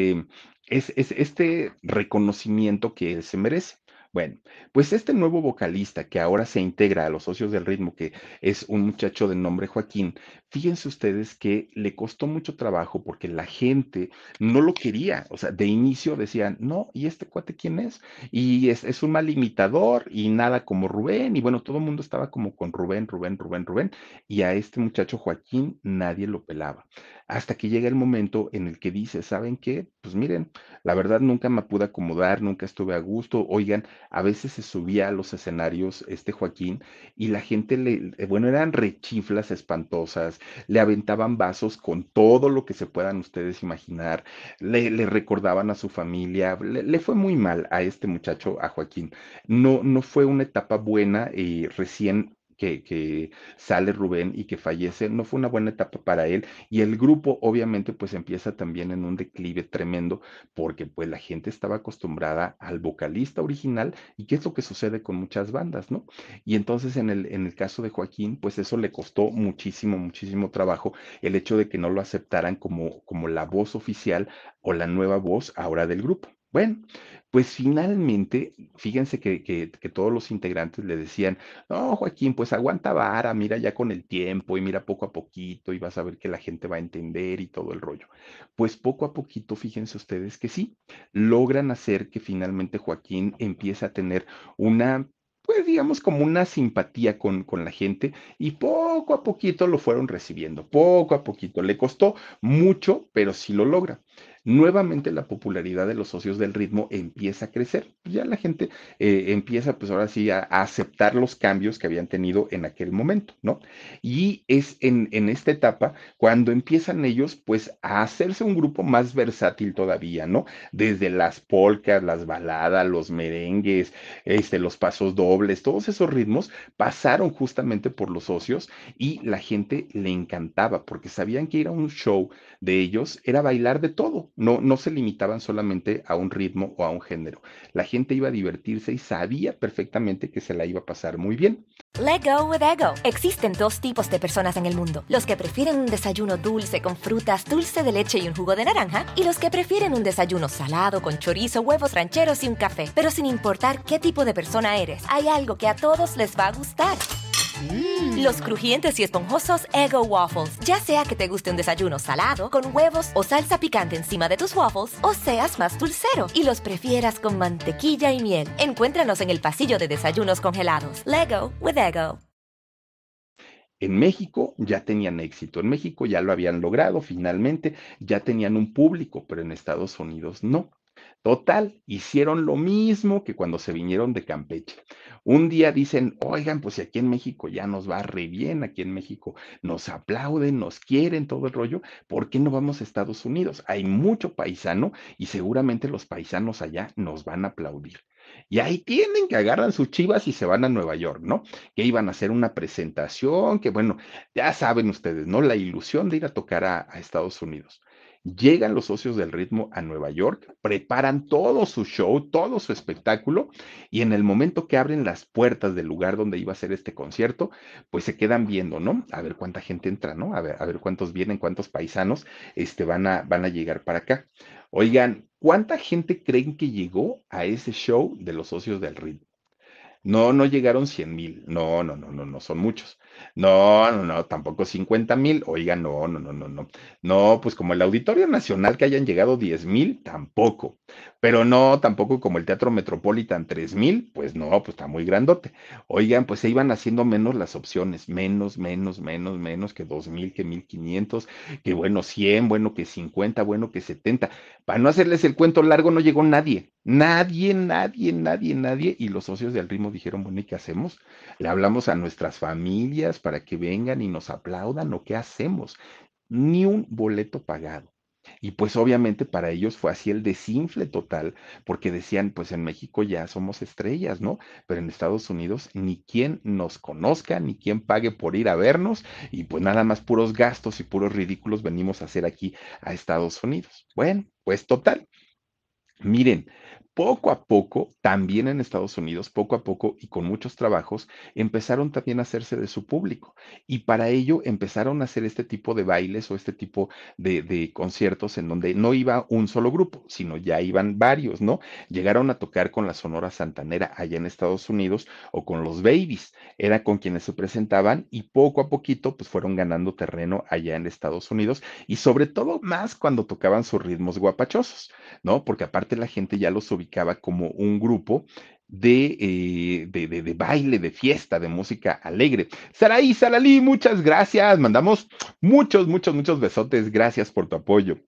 [0.68, 3.78] es, es este reconocimiento que se merece.
[4.18, 4.40] Bueno,
[4.72, 8.66] pues este nuevo vocalista que ahora se integra a los socios del ritmo, que es
[8.68, 10.16] un muchacho de nombre Joaquín,
[10.50, 15.28] fíjense ustedes que le costó mucho trabajo porque la gente no lo quería.
[15.30, 18.02] O sea, de inicio decían, no, ¿y este cuate quién es?
[18.32, 21.36] Y es, es un mal imitador y nada como Rubén.
[21.36, 23.92] Y bueno, todo el mundo estaba como con Rubén, Rubén, Rubén, Rubén.
[24.28, 26.88] Y a este muchacho Joaquín nadie lo pelaba
[27.28, 29.90] hasta que llega el momento en el que dice, ¿saben qué?
[30.02, 30.52] Pues miren,
[30.84, 33.46] la verdad nunca me pude acomodar, nunca estuve a gusto.
[33.50, 36.84] Oigan, a veces se subía a los escenarios este Joaquín
[37.16, 42.66] y la gente le, eh, bueno, eran rechiflas espantosas, le aventaban vasos con todo lo
[42.66, 44.24] que se puedan ustedes imaginar,
[44.60, 49.12] le, recordaban a su familia, le, le, fue muy mal a este muchacho, a Joaquín.
[49.48, 55.24] No, no fue una etapa buena y recién que, sale Rubén y que fallece, no
[55.24, 59.16] fue una buena etapa para él y el grupo obviamente pues empieza también en un
[59.16, 60.22] declive tremendo
[60.54, 65.02] porque pues la gente estaba acostumbrada al vocalista original y qué es lo que sucede
[65.02, 66.06] con muchas bandas, ¿no?
[66.46, 70.52] Y entonces en el, en el caso de Joaquín pues eso le costó muchísimo, muchísimo
[70.52, 74.30] trabajo el hecho de que no lo aceptaran como, como la voz oficial
[74.62, 76.37] o la nueva voz ahora del grupo.
[76.52, 76.82] Bueno,
[77.30, 81.38] pues finalmente, fíjense que, que, que, todos los integrantes le decían,
[81.70, 85.74] no, Joaquín, pues aguanta vara, mira ya con el tiempo y mira poco a poquito
[85.74, 88.08] y vas a ver que la gente va a entender y todo el rollo.
[88.56, 90.78] Pues poco a poquito, fíjense ustedes que sí,
[91.12, 94.26] logran hacer que finalmente Joaquín empiece a tener
[94.58, 95.08] una
[95.42, 100.10] pues digamos como una simpatía con, con, la gente y poco a poquito lo fueron
[100.10, 101.62] recibiendo, poco a poquito.
[101.62, 104.02] Le costó mucho, pero sí lo logra
[104.48, 107.92] nuevamente la popularidad de los socios del ritmo empieza a crecer.
[108.06, 112.08] Ya la gente eh, empieza, pues ahora sí, a, a, aceptar los cambios que habían
[112.08, 113.60] tenido en aquel momento, ¿no?
[114.02, 119.14] Y es en, en, esta etapa cuando empiezan ellos, pues, a hacerse un grupo más
[119.14, 120.46] versátil todavía, ¿no?
[120.72, 123.92] Desde las polcas, las baladas, los merengues,
[124.24, 129.90] este, los pasos dobles, todos esos ritmos pasaron justamente por los socios y la gente
[129.92, 132.30] le encantaba porque sabían que ir a un show
[132.62, 136.86] de ellos era bailar de todo no, no se limitaban solamente a un ritmo o
[136.86, 137.42] a un género.
[137.74, 141.36] La gente iba a divertirse y sabía perfectamente que se la iba a pasar muy
[141.36, 141.66] bien.
[142.00, 142.94] Let go with ego.
[143.04, 146.96] Existen dos tipos de personas en el mundo: los que prefieren un desayuno dulce con
[146.96, 150.48] frutas, dulce de leche y un jugo de naranja, y los que prefieren un desayuno
[150.48, 152.86] salado con chorizo, huevos rancheros y un café.
[152.94, 156.48] Pero sin importar qué tipo de persona eres, hay algo que a todos les va
[156.48, 156.98] a gustar.
[157.70, 158.24] Mm.
[158.24, 160.60] Los crujientes y esponjosos Ego Waffles.
[160.60, 164.38] Ya sea que te guste un desayuno salado, con huevos o salsa picante encima de
[164.38, 168.48] tus waffles, o seas más dulcero y los prefieras con mantequilla y miel.
[168.58, 171.04] Encuéntranos en el pasillo de desayunos congelados.
[171.06, 172.20] Lego with Ego.
[173.80, 178.74] En México ya tenían éxito, en México ya lo habían logrado finalmente, ya tenían un
[178.74, 180.72] público, pero en Estados Unidos no.
[181.22, 184.78] Total, hicieron lo mismo que cuando se vinieron de Campeche.
[185.26, 188.82] Un día dicen, oigan, pues si aquí en México ya nos va re bien, aquí
[188.82, 193.26] en México nos aplauden, nos quieren, todo el rollo, ¿por qué no vamos a Estados
[193.26, 193.64] Unidos?
[193.68, 198.00] Hay mucho paisano y seguramente los paisanos allá nos van a aplaudir.
[198.50, 201.44] Y ahí tienen que agarran sus chivas y se van a Nueva York, ¿no?
[201.76, 203.98] Que iban a hacer una presentación, que bueno,
[204.34, 205.42] ya saben ustedes, ¿no?
[205.42, 207.82] La ilusión de ir a tocar a, a Estados Unidos.
[208.24, 213.50] Llegan los socios del ritmo a Nueva York, preparan todo su show, todo su espectáculo,
[213.90, 216.94] y en el momento que abren las puertas del lugar donde iba a ser este
[216.94, 217.52] concierto,
[217.90, 219.06] pues se quedan viendo, ¿no?
[219.12, 220.36] A ver cuánta gente entra, ¿no?
[220.36, 222.26] A ver, a ver cuántos vienen, cuántos paisanos
[222.56, 224.28] este, van, a, van a llegar para acá.
[224.70, 229.28] Oigan, ¿cuánta gente creen que llegó a ese show de los socios del ritmo?
[230.04, 231.44] No, no llegaron 100 mil.
[231.48, 232.98] No, no, no, no, no, son muchos.
[233.36, 235.44] No, no, no, tampoco 50 mil.
[235.48, 236.68] Oiga, no, no, no, no, no.
[237.02, 240.78] No, pues como el Auditorio Nacional que hayan llegado 10 mil, tampoco.
[241.20, 245.52] Pero no, tampoco como el Teatro Metropolitan 3 mil, pues no, pues está muy grandote.
[245.88, 250.34] Oigan, pues se iban haciendo menos las opciones, menos, menos, menos, menos que 2 mil,
[250.34, 251.28] que 1500,
[251.64, 254.30] que bueno, 100, bueno, que 50, bueno, que 70.
[254.66, 256.72] Para no hacerles el cuento largo, no llegó nadie.
[256.84, 258.96] Nadie, nadie, nadie, nadie.
[259.00, 261.00] Y los socios del ritmo dijeron, bueno, ¿y qué hacemos?
[261.40, 265.78] Le hablamos a nuestras familias para que vengan y nos aplaudan o qué hacemos.
[266.30, 267.94] Ni un boleto pagado.
[268.42, 273.04] Y pues obviamente para ellos fue así el desinfle total, porque decían, pues en México
[273.04, 274.38] ya somos estrellas, ¿no?
[274.68, 279.06] Pero en Estados Unidos ni quien nos conozca, ni quien pague por ir a vernos,
[279.32, 283.44] y pues nada más puros gastos y puros ridículos venimos a hacer aquí a Estados
[283.44, 283.88] Unidos.
[283.96, 285.08] Bueno, pues total.
[286.00, 286.52] Miren,
[286.98, 291.92] poco a poco, también en Estados Unidos, poco a poco y con muchos trabajos, empezaron
[291.92, 293.36] también a hacerse de su público.
[293.68, 298.40] Y para ello empezaron a hacer este tipo de bailes o este tipo de, conciertos
[298.40, 301.60] en donde no iba un solo grupo, sino ya iban varios, ¿no?
[301.88, 306.34] Llegaron a tocar con la Sonora Santanera allá en Estados Unidos o con los Babies,
[306.58, 310.88] era con quienes se presentaban y poco a poquito pues fueron ganando terreno allá en
[310.88, 315.46] Estados Unidos y sobre todo más cuando tocaban sus ritmos guapachosos, ¿no?
[315.46, 316.87] Porque aparte la gente ya los ubicaba
[317.22, 318.26] como un grupo
[318.70, 322.50] eh, de, de, baile, de fiesta, de música alegre.
[322.74, 324.60] Saraí, Saralí, muchas gracias.
[324.60, 325.08] Mandamos
[325.40, 326.92] muchos, muchos, muchos besotes.
[326.92, 328.00] Gracias por tu apoyo.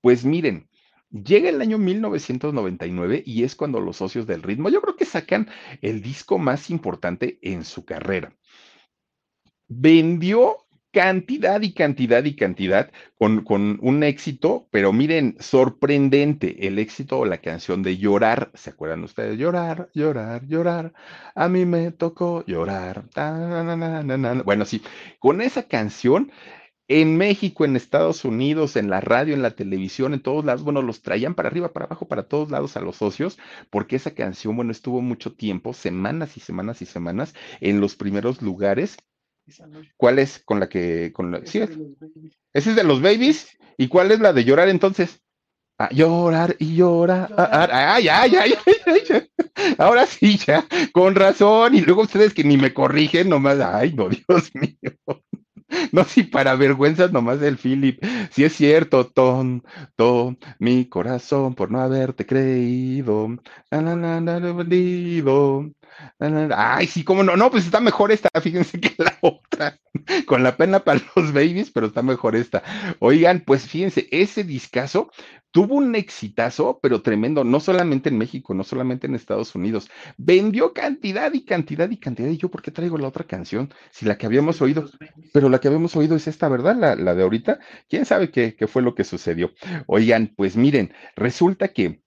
[0.00, 0.68] Pues miren,
[1.10, 5.48] llega el año 1999 y es cuando los socios del ritmo, yo creo que sacan
[5.82, 8.34] el disco más importante en su carrera.
[9.68, 10.65] Vendió
[10.96, 17.26] cantidad y cantidad y cantidad con, con, un éxito, pero miren, sorprendente el éxito o
[17.26, 18.50] la canción de Llorar.
[18.54, 19.38] ¿Se acuerdan ustedes?
[19.38, 20.94] Llorar, llorar, llorar.
[21.34, 23.04] A mí me tocó llorar.
[24.46, 24.80] Bueno, sí,
[25.18, 26.32] con esa canción.
[26.88, 30.80] En México, en Estados Unidos, en la radio, en la televisión, en todos lados, bueno,
[30.82, 33.38] los traían para arriba, para abajo, para todos lados a los socios,
[33.70, 38.40] porque esa canción, bueno, estuvo mucho tiempo, semanas y semanas y semanas en los primeros
[38.40, 38.96] lugares
[39.96, 41.12] ¿Cuál es con la que...
[41.12, 41.60] Con la, ¿sí?
[42.52, 43.56] Ese es de los babies.
[43.76, 45.20] ¿Y cuál es la de llorar entonces?
[45.78, 47.34] Ah, llorar y llorar.
[47.36, 48.54] Ay, ay, ay,
[48.86, 49.28] ay,
[49.78, 51.74] Ahora sí, ya, con razón.
[51.74, 54.96] Y luego ustedes que ni me corrigen, nomás, ay, no, Dios mío.
[55.92, 58.02] No, si para vergüenzas nomás el Philip.
[58.30, 59.62] Si es cierto, ton,
[59.96, 63.28] ton, mi corazón por no haberte creído.
[66.18, 69.78] Ay, sí, cómo no, no, pues está mejor esta, fíjense que la otra,
[70.26, 72.62] con la pena para los babies, pero está mejor esta.
[72.98, 75.10] Oigan, pues fíjense, ese discazo
[75.50, 80.72] tuvo un exitazo, pero tremendo, no solamente en México, no solamente en Estados Unidos, vendió
[80.74, 82.28] cantidad y cantidad y cantidad.
[82.28, 83.72] Y yo, ¿por qué traigo la otra canción?
[83.90, 84.90] Si la que habíamos oído,
[85.32, 86.76] pero la que habíamos oído es esta, ¿verdad?
[86.76, 87.58] La, la de ahorita.
[87.88, 89.52] ¿Quién sabe qué, qué fue lo que sucedió?
[89.86, 92.02] Oigan, pues miren, resulta que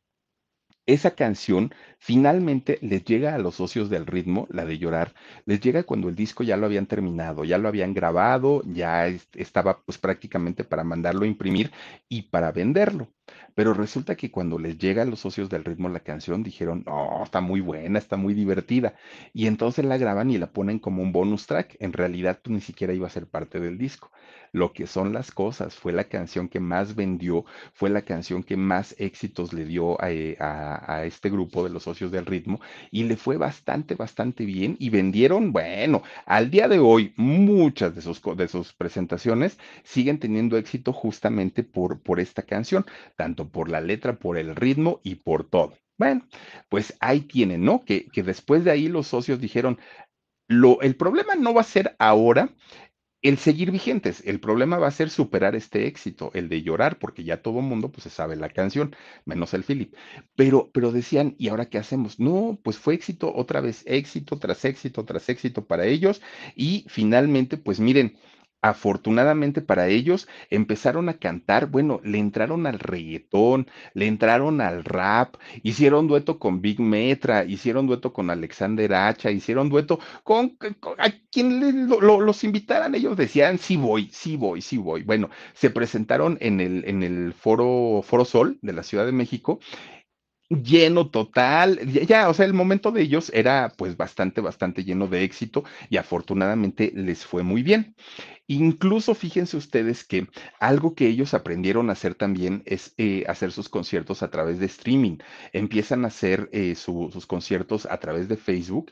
[0.93, 5.13] esa canción finalmente les llega a los socios del ritmo, la de llorar,
[5.45, 9.81] les llega cuando el disco ya lo habían terminado, ya lo habían grabado, ya estaba
[9.85, 11.71] pues prácticamente para mandarlo a imprimir
[12.07, 13.09] y para venderlo.
[13.55, 17.23] Pero resulta que cuando les llega a los socios del ritmo la canción, dijeron, no,
[17.23, 18.95] está muy buena, está muy divertida.
[19.33, 21.75] Y entonces la graban y la ponen como un bonus track.
[21.79, 24.11] En realidad, pues, ni siquiera iba a ser parte del disco.
[24.51, 28.57] Lo que son las cosas, fue la canción que más vendió, fue la canción que
[28.57, 32.59] más éxitos le dio a, eh, a este grupo de los socios del ritmo
[32.91, 38.01] y le fue bastante, bastante bien y vendieron, bueno, al día de hoy muchas de
[38.01, 42.85] sus, de sus presentaciones siguen teniendo éxito justamente por, por esta canción,
[43.15, 45.73] tanto por la letra, por el ritmo y por todo.
[45.97, 46.25] Bueno,
[46.69, 47.81] pues ahí tienen, ¿no?
[47.81, 49.77] Que, que después de ahí los socios dijeron,
[50.47, 52.49] lo, el problema no va a ser ahora
[53.21, 54.21] el seguir vigentes.
[54.25, 57.91] El problema va a ser superar este éxito, el de llorar, porque ya todo mundo
[57.91, 59.93] pues se sabe la canción, menos el Philip.
[60.35, 62.19] Pero, pero decían, ¿y ahora qué hacemos?
[62.19, 66.21] No, pues fue éxito, otra vez éxito tras éxito tras éxito para ellos.
[66.55, 68.17] Y finalmente, pues miren,
[68.61, 75.35] afortunadamente para ellos, empezaron a cantar, bueno, le entraron al reggaetón, le entraron al rap,
[75.63, 80.57] hicieron dueto con Big Metra, hicieron dueto con Alexander Hacha, hicieron dueto con,
[80.97, 85.03] a quien los invitaran, ellos decían, sí voy, sí voy, sí voy.
[85.03, 89.59] Bueno, se presentaron en el, en el foro, foro Sol de la Ciudad de México
[90.49, 95.23] lleno total, ya, o sea, el momento de ellos era pues bastante, bastante lleno de
[95.23, 97.95] éxito y afortunadamente les fue muy bien.
[98.47, 100.27] Incluso fíjense ustedes que
[100.59, 104.65] algo que ellos aprendieron a hacer también es eh, hacer sus conciertos a través de
[104.65, 105.17] streaming.
[105.53, 108.91] Empiezan a hacer eh, sus conciertos a través de Facebook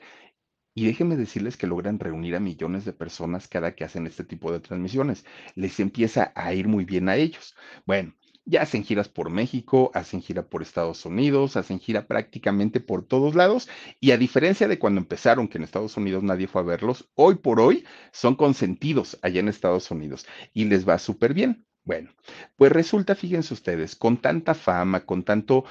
[0.76, 4.52] y déjenme decirles que logran reunir a millones de personas cada que hacen este tipo
[4.52, 5.26] de transmisiones.
[5.56, 7.56] Les empieza a ir muy bien a ellos.
[7.86, 8.14] Bueno,
[8.48, 13.36] ya hacen giras por México, hacen gira por Estados Unidos, hacen gira prácticamente por todos
[13.36, 13.70] lados.
[14.00, 17.36] Y a diferencia de cuando empezaron, que en Estados Unidos nadie fue a verlos, hoy
[17.36, 21.66] por hoy son consentidos allá en Estados Unidos y les va súper bien.
[21.84, 22.12] Bueno,
[22.58, 25.64] pues resulta, fíjense ustedes, con tanta fama, con tanto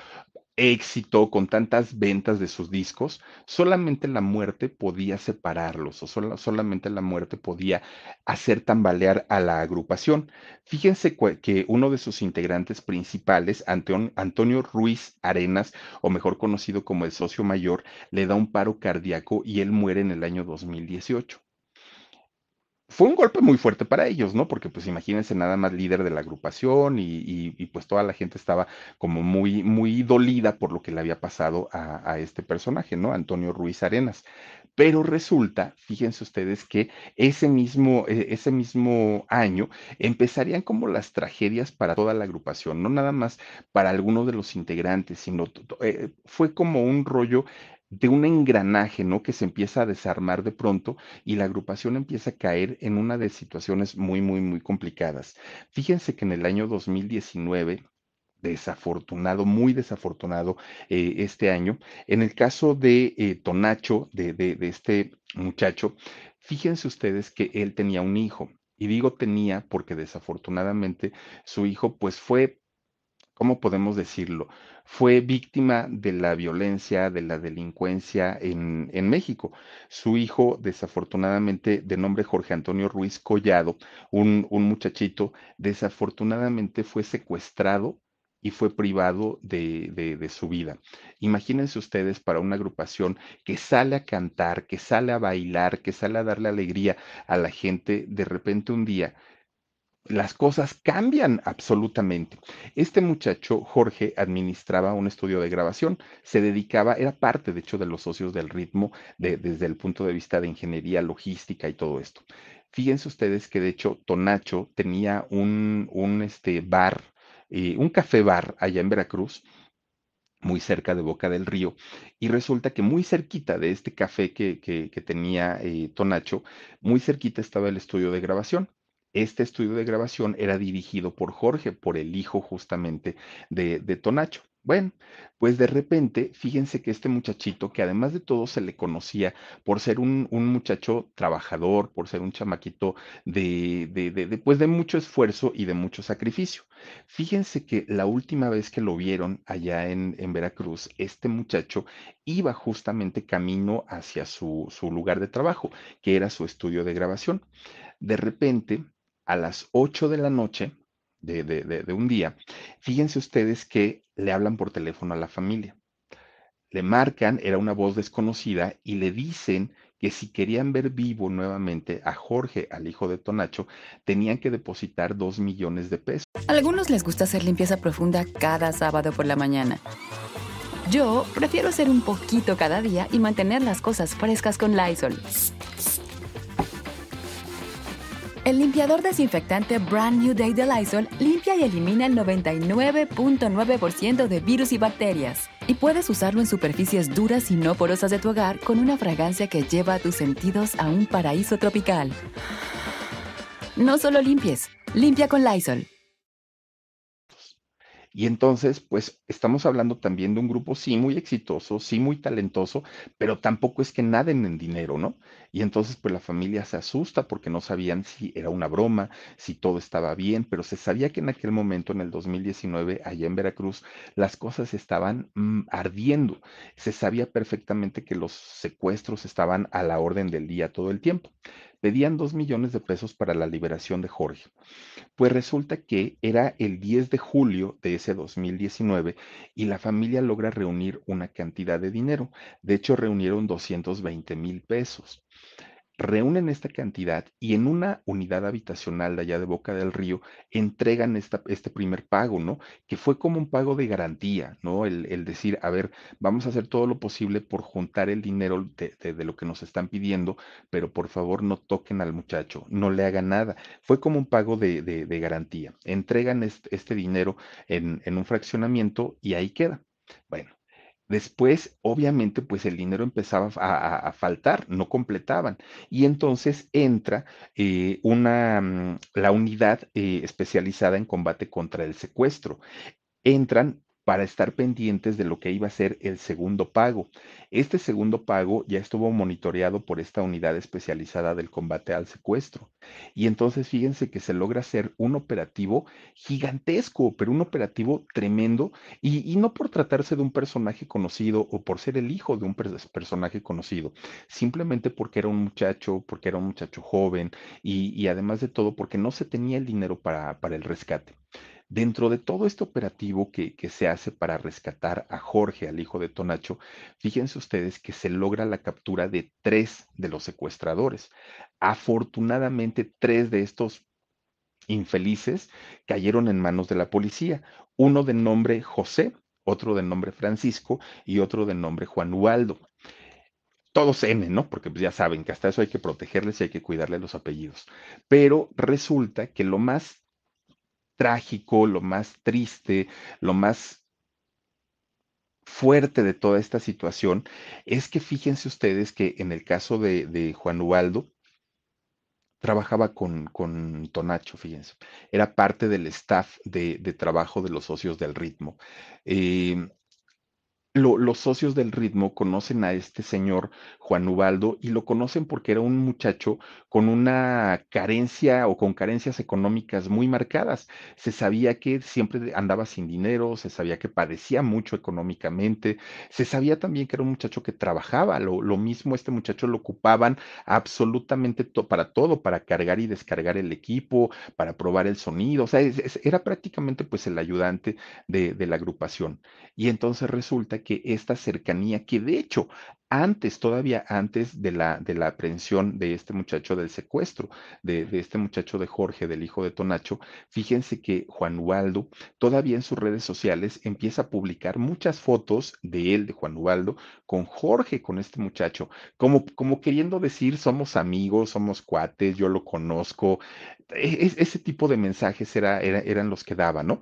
[0.56, 7.00] éxito, con tantas ventas de sus discos, solamente la muerte podía separarlos o solamente la
[7.02, 7.82] muerte podía
[8.24, 10.30] hacer tambalear a la agrupación.
[10.64, 17.12] Fíjense que uno de sus integrantes principales, Antonio Ruiz Arenas, o mejor conocido como el
[17.12, 21.45] socio mayor, le da un paro cardíaco y él muere en el año 2018
[22.88, 24.46] fue un golpe muy fuerte para ellos, ¿no?
[24.46, 28.68] Porque pues imagínense nada más líder de la agrupación y, pues toda la gente estaba
[28.98, 33.12] como muy, muy dolida por lo que le había pasado a, este personaje, ¿no?
[33.12, 34.24] Antonio Ruiz Arenas.
[34.76, 39.68] Pero resulta, fíjense ustedes que ese mismo, e, ese mismo año
[39.98, 43.38] empezarían como las tragedias para toda la agrupación, no nada más
[43.72, 45.44] para algunos de los integrantes, sino
[45.80, 47.46] eh, fue como un rollo
[47.90, 49.22] de un engranaje, ¿no?
[49.22, 53.18] Que se empieza a desarmar de pronto y la agrupación empieza a caer en una
[53.18, 55.36] de situaciones muy, muy, muy complicadas.
[55.70, 57.84] Fíjense que en el año 2019
[58.42, 60.56] desafortunado, muy desafortunado
[60.88, 61.78] eh, este año.
[62.06, 65.96] En el caso de eh, Tonacho, de, de, este muchacho,
[66.38, 68.50] fíjense ustedes que él tenía un hijo.
[68.78, 71.12] Y digo tenía porque desafortunadamente
[71.44, 72.60] su hijo pues fue
[73.36, 74.48] ¿cómo podemos decirlo?
[74.88, 79.52] Fue víctima de la violencia, de la delincuencia en, México.
[79.88, 83.76] Su hijo, desafortunadamente, de nombre Jorge Antonio Ruiz Collado,
[84.10, 88.00] un, muchachito, desafortunadamente fue secuestrado
[88.40, 90.78] y fue privado de, de, su vida.
[91.18, 96.18] Imagínense ustedes para una agrupación que sale a cantar, que sale a bailar, que sale
[96.20, 96.96] a darle alegría
[97.26, 99.14] a la gente, de repente un día
[100.08, 102.38] las cosas cambian absolutamente.
[102.74, 107.86] Este muchacho, Jorge, administraba un estudio de grabación, se dedicaba, era parte, de hecho, de
[107.86, 112.22] los socios del ritmo desde el punto de vista de ingeniería, logística y todo esto.
[112.70, 117.02] Fíjense ustedes que, de hecho, Tonacho tenía un, un este, bar,
[117.48, 119.42] eh, un café bar allá en Veracruz,
[120.40, 121.74] muy cerca de Boca del Río,
[122.18, 126.44] y resulta que muy cerquita de este café que, que, tenía eh, Tonacho,
[126.80, 128.68] muy cerquita estaba el estudio de grabación.
[129.16, 133.16] Este estudio de grabación era dirigido por Jorge, por el hijo justamente
[133.48, 134.42] de, Tonacho.
[134.62, 134.92] Bueno,
[135.38, 139.80] pues de repente, fíjense que este muchachito, que además de todo se le conocía por
[139.80, 145.64] ser un, muchacho trabajador, por ser un chamaquito de, de, pues de mucho esfuerzo y
[145.64, 146.64] de mucho sacrificio.
[147.06, 151.86] Fíjense que la última vez que lo vieron allá en, en Veracruz, este muchacho
[152.26, 155.70] iba justamente camino hacia su, su lugar de trabajo,
[156.02, 157.42] que era su estudio de grabación.
[157.98, 158.84] De repente,
[159.26, 160.72] a las 8 de la noche
[161.20, 162.36] de, un día,
[162.80, 165.76] fíjense ustedes que le hablan por teléfono a la familia.
[166.70, 172.02] Le marcan, era una voz desconocida, y le dicen que si querían ver vivo nuevamente
[172.04, 173.66] a Jorge, al hijo de Tonacho,
[174.04, 176.26] tenían que depositar dos millones de pesos.
[176.48, 179.78] A algunos les gusta hacer limpieza profunda cada sábado por la mañana.
[180.90, 185.20] Yo prefiero hacer un poquito cada día y mantener las cosas frescas con Lysol.
[188.46, 194.70] El limpiador desinfectante Brand New Day de Lysol limpia y elimina el 99.9% de virus
[194.70, 195.50] y bacterias.
[195.66, 199.48] Y puedes usarlo en superficies duras y no porosas de tu hogar con una fragancia
[199.48, 202.12] que lleva a tus sentidos a un paraíso tropical.
[203.74, 205.88] No solo limpies, limpia con Lysol.
[208.16, 212.82] Y entonces, pues estamos hablando también de un grupo sí muy exitoso, sí muy talentoso,
[213.18, 215.18] pero tampoco es que naden en dinero, ¿no?
[215.56, 219.54] Y entonces, pues la familia se asusta porque no sabían si era una broma, si
[219.54, 223.36] todo estaba bien, pero se sabía que en aquel momento, en el 2019, allá en
[223.36, 223.82] Veracruz,
[224.16, 226.42] las cosas estaban mm, ardiendo.
[226.76, 231.32] Se sabía perfectamente que los secuestros estaban a la orden del día todo el tiempo
[231.80, 234.50] pedían dos millones de pesos para la liberación de Jorge.
[235.14, 239.14] Pues resulta que era el 10 de julio de ese 2019
[239.54, 242.30] y la familia logra reunir una cantidad de dinero.
[242.62, 245.22] De hecho, reunieron 220 mil pesos
[245.98, 250.20] reúnen esta cantidad y en una unidad habitacional de allá de Boca del Río
[250.50, 252.58] entregan este primer pago, ¿no?
[252.86, 254.86] Que fue como un pago de garantía, ¿no?
[254.86, 259.24] El, decir, a ver, vamos a hacer todo lo posible por juntar el dinero de,
[259.24, 260.36] lo que nos están pidiendo,
[260.70, 263.56] pero por favor no toquen al muchacho, no le hagan nada.
[263.82, 265.74] Fue como un pago de, garantía.
[265.84, 267.36] Entregan este, dinero
[267.68, 269.82] en, en un fraccionamiento y ahí queda.
[270.28, 270.55] Bueno,
[271.08, 275.56] Después, obviamente, pues el dinero empezaba a, faltar, no completaban.
[275.88, 282.60] Y entonces entra eh, una, mm, la unidad eh, especializada en combate contra el secuestro.
[283.24, 287.10] Entran para estar pendientes de lo que iba a ser el segundo pago.
[287.50, 292.70] Este segundo pago ya estuvo monitoreado por esta unidad especializada del combate al secuestro.
[293.16, 298.70] Y entonces fíjense que se logra hacer un operativo gigantesco, pero un operativo tremendo,
[299.00, 302.54] y, no por tratarse de un personaje conocido o por ser el hijo de un
[302.54, 303.92] personaje conocido,
[304.28, 308.98] simplemente porque era un muchacho, porque era un muchacho joven y, además de todo porque
[308.98, 311.16] no se tenía el dinero para el rescate.
[311.68, 316.08] Dentro de todo este operativo que, se hace para rescatar a Jorge, al hijo de
[316.08, 316.58] Tonacho,
[316.98, 321.10] fíjense ustedes que se logra la captura de tres de los secuestradores.
[321.58, 323.84] Afortunadamente, tres de estos
[324.68, 325.50] infelices
[325.86, 327.42] cayeron en manos de la policía.
[327.76, 329.12] Uno de nombre José,
[329.44, 332.60] otro de nombre Francisco y otro de nombre Juan Ubaldo
[333.76, 334.48] todos N, ¿no?
[334.48, 337.14] Porque pues ya saben que hasta eso hay que protegerles y hay que cuidarle los
[337.14, 337.66] apellidos.
[338.08, 340.05] Pero resulta que lo más
[340.96, 342.88] trágico, lo más triste,
[343.20, 343.84] lo más
[345.44, 347.24] fuerte de toda esta situación
[347.64, 351.10] es que fíjense ustedes que en el caso de, de Juan Ubaldo,
[352.38, 354.74] trabajaba con, con, Tonacho, fíjense.
[355.10, 358.58] Era parte del staff de, de trabajo de los socios del ritmo.
[359.04, 359.68] Eh,
[360.76, 365.52] lo, los socios del ritmo conocen a este señor Juan Ubaldo y lo conocen porque
[365.52, 370.68] era un muchacho con una carencia o con carencias económicas muy marcadas.
[370.96, 375.78] Se sabía que siempre andaba sin dinero, se sabía que padecía mucho económicamente,
[376.10, 379.58] se sabía también que era un muchacho que trabajaba, lo, lo mismo este muchacho lo
[379.58, 385.46] ocupaban absolutamente para todo, para cargar y descargar el equipo, para probar el sonido, o
[385.46, 385.60] sea,
[386.02, 389.20] era prácticamente pues el ayudante de, de la agrupación.
[389.54, 392.48] Y entonces resulta que esta cercanía, que de hecho
[392.88, 397.28] antes, todavía antes de la, de la aprehensión de este muchacho del secuestro,
[397.62, 399.98] de, de, este muchacho de Jorge, del hijo de Tonacho,
[400.28, 401.88] fíjense que Juan Ubaldo
[402.18, 406.76] todavía en sus redes sociales empieza a publicar muchas fotos de él, de Juan Ubaldo,
[407.06, 412.44] con Jorge, con este muchacho, como, como queriendo decir, somos amigos, somos cuates, yo lo
[412.44, 413.18] conozco.
[413.70, 416.80] E, ese tipo de mensajes era, era, eran los que daba, ¿no?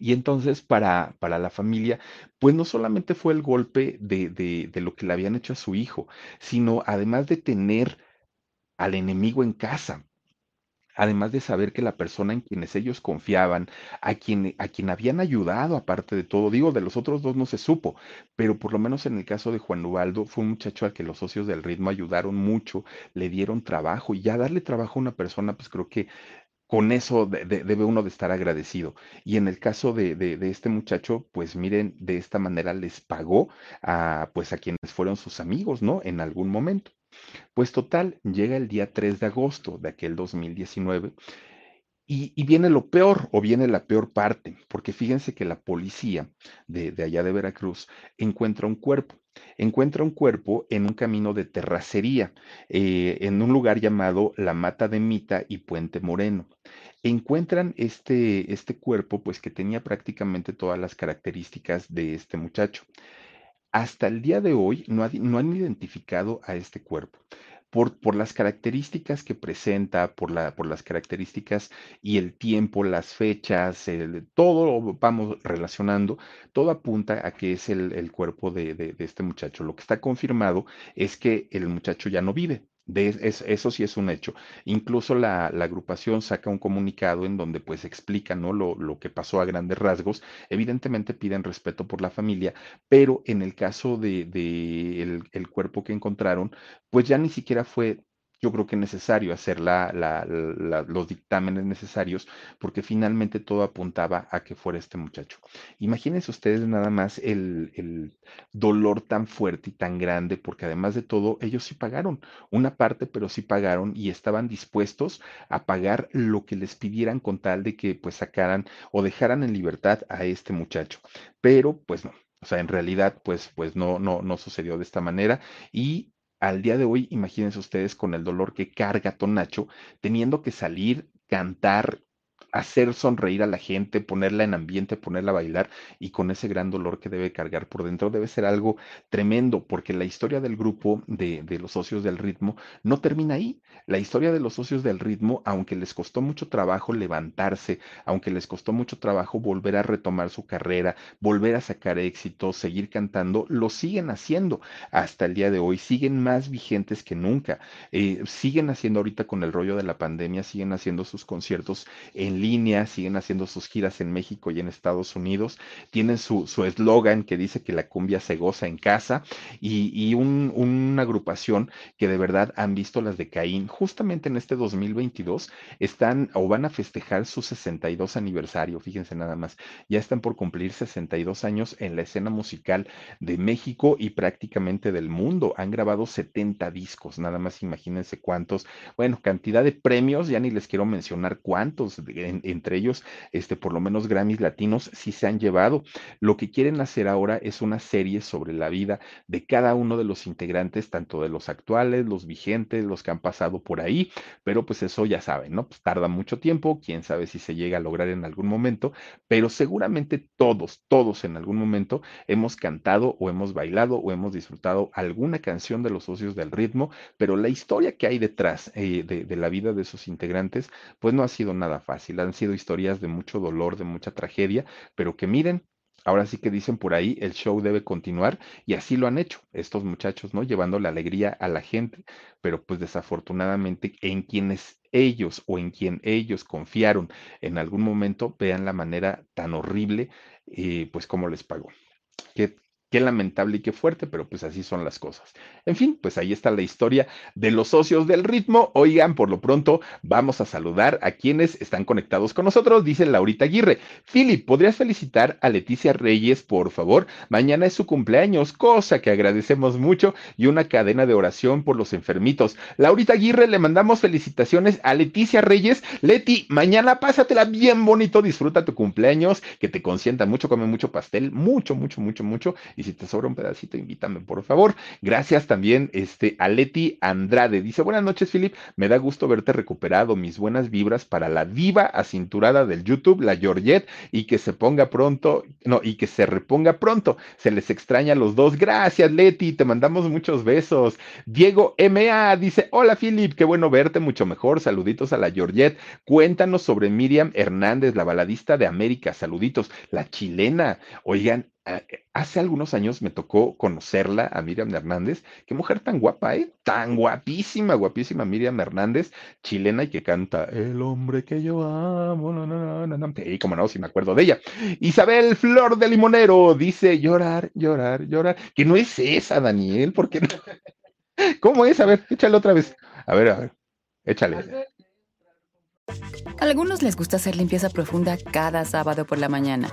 [0.00, 1.98] Y entonces para, para la familia,
[2.38, 5.56] pues no solamente fue el golpe de, de, de lo que le habían hecho a
[5.56, 6.08] su hijo,
[6.40, 7.98] sino además de tener
[8.78, 10.04] al enemigo en casa,
[10.96, 13.68] además de saber que la persona en quienes ellos confiaban,
[14.00, 17.44] a quien, a quien habían ayudado, aparte de todo, digo, de los otros dos no
[17.46, 17.96] se supo,
[18.34, 21.02] pero por lo menos en el caso de Juan Ubaldo, fue un muchacho al que
[21.02, 22.84] los socios del ritmo ayudaron mucho,
[23.14, 26.08] le dieron trabajo, y ya darle trabajo a una persona, pues creo que
[26.66, 28.94] con eso de, de, debe uno de estar agradecido.
[29.24, 33.48] Y en el caso de, de, este muchacho, pues miren, de esta manera les pagó
[33.82, 36.00] a, pues a quienes fueron sus amigos, ¿no?
[36.04, 36.92] En algún momento.
[37.54, 41.14] Pues total, llega el día 3 de agosto de aquel 2019
[42.06, 46.30] y, y, viene lo peor o viene la peor parte, porque fíjense que la policía
[46.68, 49.16] de, de, allá de Veracruz encuentra un cuerpo.
[49.58, 52.32] Encuentra un cuerpo en un camino de terracería,
[52.68, 56.46] eh, en un lugar llamado La Mata de Mita y Puente Moreno.
[57.02, 62.84] Encuentran este, este cuerpo, pues que tenía prácticamente todas las características de este muchacho.
[63.72, 67.18] Hasta el día de hoy no, no han identificado a este cuerpo
[67.84, 71.70] por, las características que presenta, por, la, por las características
[72.02, 76.18] y el tiempo, las fechas, el, todo vamos relacionando,
[76.52, 79.64] todo apunta a que es el, el cuerpo de, de este muchacho.
[79.64, 80.64] Lo que está confirmado
[80.94, 84.34] es que el muchacho ya no vive, es, eso sí es un hecho.
[84.64, 88.52] Incluso la, agrupación saca un comunicado en donde pues explica ¿no?
[88.52, 90.22] lo, lo, que pasó a grandes rasgos.
[90.50, 92.54] Evidentemente piden respeto por la familia,
[92.88, 96.54] pero en el caso de, de el, cuerpo que encontraron,
[96.90, 98.04] pues ya ni siquiera fue
[98.40, 102.28] yo creo que es necesario hacer los dictámenes necesarios
[102.58, 105.38] porque finalmente todo apuntaba a que fuera este muchacho.
[105.78, 108.12] Imagínense ustedes nada más el, el,
[108.52, 112.20] dolor tan fuerte y tan grande porque además de todo ellos sí pagaron
[112.50, 117.38] una parte, pero sí pagaron y estaban dispuestos a pagar lo que les pidieran con
[117.38, 121.00] tal de que pues sacaran o dejaran en libertad a este muchacho.
[121.40, 125.00] Pero pues no, o sea, en realidad, pues, pues no, no, no sucedió de esta
[125.00, 125.40] manera
[125.72, 129.68] y al día de hoy, imagínense ustedes con el dolor que carga Tonacho,
[130.00, 132.00] teniendo que salir, cantar,
[132.58, 136.70] hacer sonreír a la gente, ponerla en ambiente, ponerla a bailar y con ese gran
[136.70, 138.76] dolor que debe cargar por dentro debe ser algo
[139.10, 143.60] tremendo porque la historia del grupo de, de, los socios del ritmo no termina ahí.
[143.86, 148.46] La historia de los socios del ritmo, aunque les costó mucho trabajo levantarse, aunque les
[148.46, 153.70] costó mucho trabajo volver a retomar su carrera, volver a sacar éxito, seguir cantando, lo
[153.70, 157.60] siguen haciendo hasta el día de hoy, siguen más vigentes que nunca,
[157.92, 162.40] eh, siguen haciendo ahorita con el rollo de la pandemia, siguen haciendo sus conciertos en
[162.40, 165.58] línea línea, siguen haciendo sus giras en México y en Estados Unidos.
[165.90, 169.24] Tienen su eslogan que dice que la cumbia se goza en casa
[169.60, 173.66] y, y un, una agrupación que de verdad han visto las de Caín.
[173.66, 179.56] Justamente en este 2022 están o van a festejar su 62 aniversario, fíjense nada más.
[179.88, 182.88] Ya están por cumplir 62 años en la escena musical
[183.20, 185.54] de México y prácticamente del mundo.
[185.56, 188.66] Han grabado 70 discos, nada más imagínense cuántos.
[188.96, 193.80] Bueno, cantidad de premios, ya ni les quiero mencionar cuántos, entre ellos, este, por lo
[193.80, 195.84] menos Grammys latinos sí se han llevado.
[196.20, 200.04] Lo que quieren hacer ahora es una serie sobre la vida de cada uno de
[200.04, 204.10] los integrantes, tanto de los actuales, los vigentes, los que han pasado por ahí,
[204.44, 205.68] pero pues eso ya saben, ¿no?
[205.68, 208.92] Pues tarda mucho tiempo, quién sabe si se llega a lograr en algún momento,
[209.28, 214.90] pero seguramente todos, todos en algún momento hemos cantado o hemos bailado o hemos disfrutado
[214.94, 219.36] alguna canción de los socios del ritmo, pero la historia que hay detrás eh, de,
[219.36, 223.08] la vida de sus integrantes, pues no ha sido nada fácil, han sido historias de
[223.08, 224.64] mucho dolor, de mucha tragedia,
[224.94, 225.66] pero que miren,
[226.04, 229.40] Ahora sí que dicen por ahí, el show debe continuar y así lo han hecho
[229.52, 230.44] estos muchachos, ¿no?
[230.44, 232.04] Llevando la alegría a la gente,
[232.40, 237.08] pero pues desafortunadamente en quienes ellos o en quien ellos confiaron
[237.40, 240.08] en algún momento, vean la manera tan horrible,
[240.46, 241.70] eh, pues como les pagó.
[242.34, 242.56] Qué,
[242.96, 245.34] Qué lamentable y qué fuerte, pero pues así son las cosas.
[245.66, 248.70] En fin, pues ahí está la historia de los socios del ritmo.
[248.72, 253.44] Oigan, por lo pronto vamos a saludar a quienes están conectados con nosotros, dice Laurita
[253.44, 253.80] Aguirre.
[254.10, 257.06] Philip, ¿podrías felicitar a Leticia Reyes, por favor?
[257.28, 261.92] Mañana es su cumpleaños, cosa que agradecemos mucho y una cadena de oración por los
[261.92, 262.56] enfermitos.
[262.78, 265.84] Laurita Aguirre, le mandamos felicitaciones a Leticia Reyes.
[266.00, 271.30] Leti, mañana pásatela bien bonito, disfruta tu cumpleaños, que te consienta mucho, come mucho pastel,
[271.30, 274.74] mucho, mucho, mucho, mucho y si te sobra un pedacito, invítame, por favor.
[275.02, 277.62] Gracias también este, a Leti Andrade.
[277.62, 278.54] Dice, buenas noches, Philip.
[278.76, 280.16] Me da gusto verte recuperado.
[280.16, 284.88] Mis buenas vibras para la diva acinturada del YouTube, la Georgette, y que se ponga
[284.90, 287.16] pronto, no, y que se reponga pronto.
[287.36, 288.56] Se les extraña a los dos.
[288.56, 289.52] Gracias, Leti.
[289.52, 290.98] Te mandamos muchos besos.
[291.26, 293.34] Diego MA dice, hola, Philip.
[293.34, 294.60] Qué bueno verte, mucho mejor.
[294.60, 295.78] Saluditos a la Georgette.
[296.04, 299.12] Cuéntanos sobre Miriam Hernández, la baladista de América.
[299.12, 299.70] Saluditos.
[299.90, 300.78] La chilena.
[301.04, 301.50] Oigan,
[302.12, 305.24] hace algunos años me tocó conocerla a Miriam Hernández.
[305.46, 306.52] Qué mujer tan guapa, ¿eh?
[306.62, 309.12] Tan guapísima, guapísima Miriam Hernández,
[309.42, 312.32] chilena y que canta El hombre que yo amo.
[312.32, 314.40] No, no, no, Y como no, si me acuerdo de ella.
[314.80, 318.36] Isabel Flor de Limonero dice llorar, llorar, llorar.
[318.54, 320.28] Que no es esa, Daniel, porque no?
[321.40, 321.80] ¿Cómo es?
[321.80, 322.76] A ver, échale otra vez.
[323.06, 323.52] A ver, a ver,
[324.04, 324.68] échale.
[326.38, 329.72] A algunos les gusta hacer limpieza profunda cada sábado por la mañana.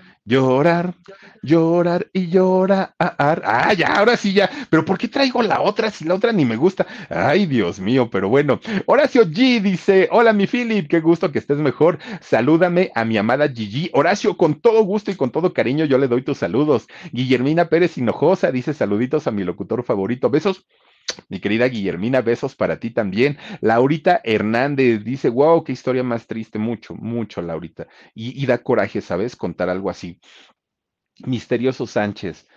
[0.23, 0.93] Llorar,
[1.41, 2.93] llorar y llorar.
[2.99, 4.49] Ah, ya, ahora sí ya.
[4.69, 6.85] Pero ¿por qué traigo la otra si la otra ni me gusta?
[7.09, 8.59] Ay, Dios mío, pero bueno.
[8.85, 11.97] Horacio G dice, hola mi Philip, qué gusto que estés mejor.
[12.21, 13.89] Salúdame a mi amada Gigi.
[13.93, 16.87] Horacio, con todo gusto y con todo cariño yo le doy tus saludos.
[17.11, 20.29] Guillermina Pérez Hinojosa dice saluditos a mi locutor favorito.
[20.29, 20.65] Besos
[21.29, 23.37] mi querida Guillermina, besos para ti también.
[23.61, 27.87] Laurita Hernández dice, wow, qué historia más triste, mucho, mucho, Laurita.
[28.13, 29.35] Y, da coraje, ¿sabes?
[29.35, 30.19] Contar algo así.
[31.25, 32.47] Misterioso Sánchez.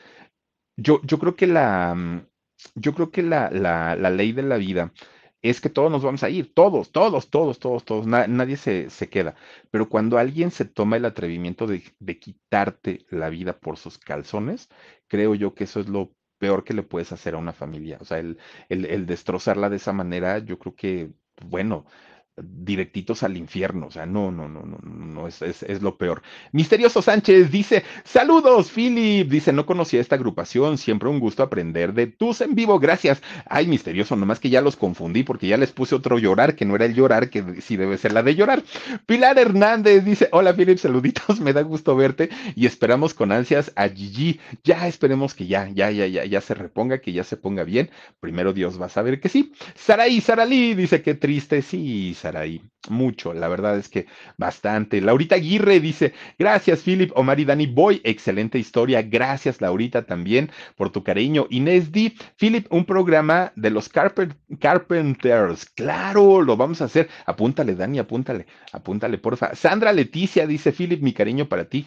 [0.76, 2.26] Yo, yo creo que la, mm,
[2.74, 4.92] yo creo que la, la, la, ley de la vida
[5.42, 9.08] es que todos nos vamos a ir, todos, todos, todos, todos, todos, nadie se, se,
[9.10, 9.36] queda.
[9.70, 14.68] Pero cuando alguien se toma el atrevimiento de, de quitarte la vida por sus calzones,
[15.06, 17.98] creo yo que eso es lo peor que le puedes hacer a una familia.
[18.00, 21.12] O sea, el, el, el destrozarla de esa manera, yo creo que,
[21.46, 21.86] bueno,
[22.36, 23.86] directitos al infierno.
[23.86, 26.22] O sea, no, no, no, no, no, es, es, es, lo peor.
[26.52, 29.28] Misterioso Sánchez dice: Saludos, Philip.
[29.28, 30.78] Dice: No conocía esta agrupación.
[30.78, 32.78] Siempre un gusto aprender de tus en vivo.
[32.78, 33.22] Gracias.
[33.46, 36.74] Ay, misterioso, nomás que ya los confundí porque ya les puse otro llorar, que no
[36.74, 38.64] era el llorar, que sí debe ser la de llorar.
[39.06, 41.40] Pilar Hernández dice: Hola, Philip, saluditos.
[41.44, 44.40] Me da gusto verte y esperamos con ansias a Gigi.
[44.64, 47.90] Ya esperemos que ya, ya, ya, ya, ya se reponga, que ya se ponga bien.
[48.20, 49.52] Primero Dios va a saber que sí.
[49.76, 51.62] Saraí, Saralí dice: Qué triste.
[51.62, 52.62] Sí, ahí.
[52.88, 54.06] Mucho, la verdad es que
[54.36, 55.00] bastante.
[55.00, 59.02] Laurita Aguirre dice, gracias Philip, Omar y Dani Boy, excelente historia.
[59.02, 61.46] Gracias Laurita también por tu cariño.
[61.50, 65.66] Inés D, Philip, un programa de los Carpenters.
[65.74, 67.08] Claro, lo vamos a hacer.
[67.26, 69.54] Apúntale, Dani, apúntale, apúntale, porfa.
[69.54, 71.86] Sandra Leticia dice, Philip, mi cariño para ti.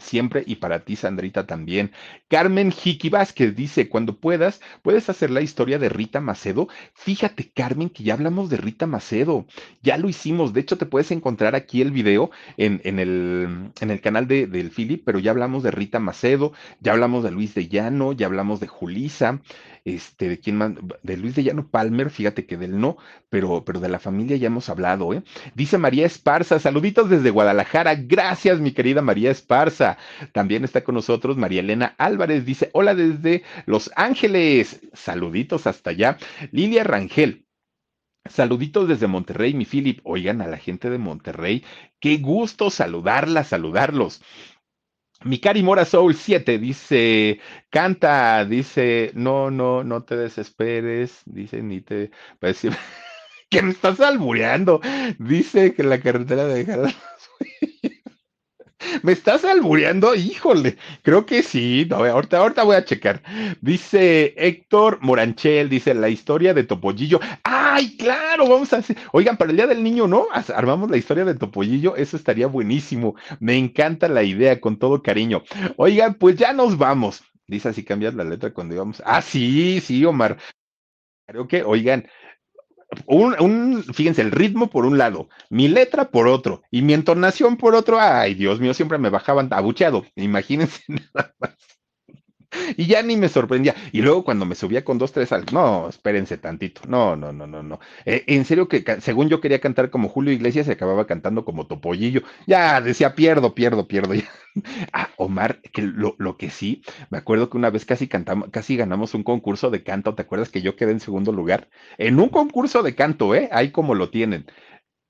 [0.00, 1.92] Siempre y para ti, Sandrita, también.
[2.28, 6.68] Carmen Jiqui Vázquez dice, cuando puedas, puedes hacer la historia de Rita Macedo.
[6.94, 9.46] Fíjate, Carmen, que ya hablamos de Rita Macedo.
[9.82, 10.52] Ya lo hicimos.
[10.52, 14.46] De hecho, te puedes encontrar aquí el video en, en, el, en el, canal de,
[14.46, 18.26] del Philip, pero ya hablamos de Rita Macedo, ya hablamos de Luis de Llano, ya
[18.26, 19.40] hablamos de Julisa,
[19.94, 20.72] este, de quién más,
[21.02, 22.96] de Luis de Llano Palmer, fíjate que del no,
[23.28, 25.22] pero, pero de la familia ya hemos hablado, ¿eh?
[25.54, 29.98] Dice María Esparza, saluditos desde Guadalajara, gracias mi querida María Esparza.
[30.32, 36.18] También está con nosotros María Elena Álvarez, dice, hola desde Los Ángeles, saluditos hasta allá.
[36.52, 37.46] Lilia Rangel,
[38.28, 40.00] Saluditos desde Monterrey, mi Philip.
[40.04, 41.64] Oigan a la gente de Monterrey,
[42.00, 44.22] qué gusto saludarla, saludarlos.
[45.24, 52.10] Mikari Mora Soul 7 dice, canta, dice, no, no, no te desesperes, dice, ni te,
[52.38, 52.62] pues,
[53.50, 54.80] que me estás albureando,
[55.18, 56.64] dice que la carretera de
[59.02, 60.14] ¿Me estás albureando?
[60.14, 61.86] Híjole, creo que sí.
[61.88, 63.22] No, ahorita, ahorita voy a checar.
[63.60, 67.20] Dice Héctor Moranchel, dice la historia de Topollillo.
[67.42, 68.48] ¡Ay, claro!
[68.48, 68.96] Vamos a hacer.
[69.12, 70.26] Oigan, para el Día del Niño, ¿no?
[70.54, 71.96] Armamos la historia de Topollillo.
[71.96, 73.14] Eso estaría buenísimo.
[73.38, 75.42] Me encanta la idea, con todo cariño.
[75.76, 77.22] Oigan, pues ya nos vamos.
[77.46, 79.02] Dice así cambias la letra cuando íbamos.
[79.04, 80.38] Ah, sí, sí, Omar.
[81.26, 82.08] Creo que, oigan,
[83.06, 87.74] un, fíjense, el ritmo por un lado, mi letra por otro y mi entonación por
[87.74, 88.00] otro.
[88.00, 90.04] Ay, Dios mío, siempre me bajaban abucheado.
[90.16, 91.59] Imagínense nada más.
[92.76, 93.74] Y ya ni me sorprendía.
[93.92, 95.30] Y luego cuando me subía con dos, tres.
[95.52, 96.82] No, espérense tantito.
[96.88, 97.80] No, no, no, no, no.
[98.04, 101.66] Eh, en serio que según yo quería cantar como Julio Iglesias, se acababa cantando como
[101.66, 102.22] Topollillo.
[102.46, 104.14] Ya decía, pierdo, pierdo, pierdo.
[104.92, 108.76] Ah, Omar, que lo, lo, que sí, me acuerdo que una vez casi cantamos, casi
[108.76, 110.16] ganamos un concurso de canto.
[110.16, 111.68] ¿Te acuerdas que yo quedé en segundo lugar?
[111.98, 113.48] En un concurso de canto, ¿eh?
[113.52, 114.46] Ahí como lo tienen.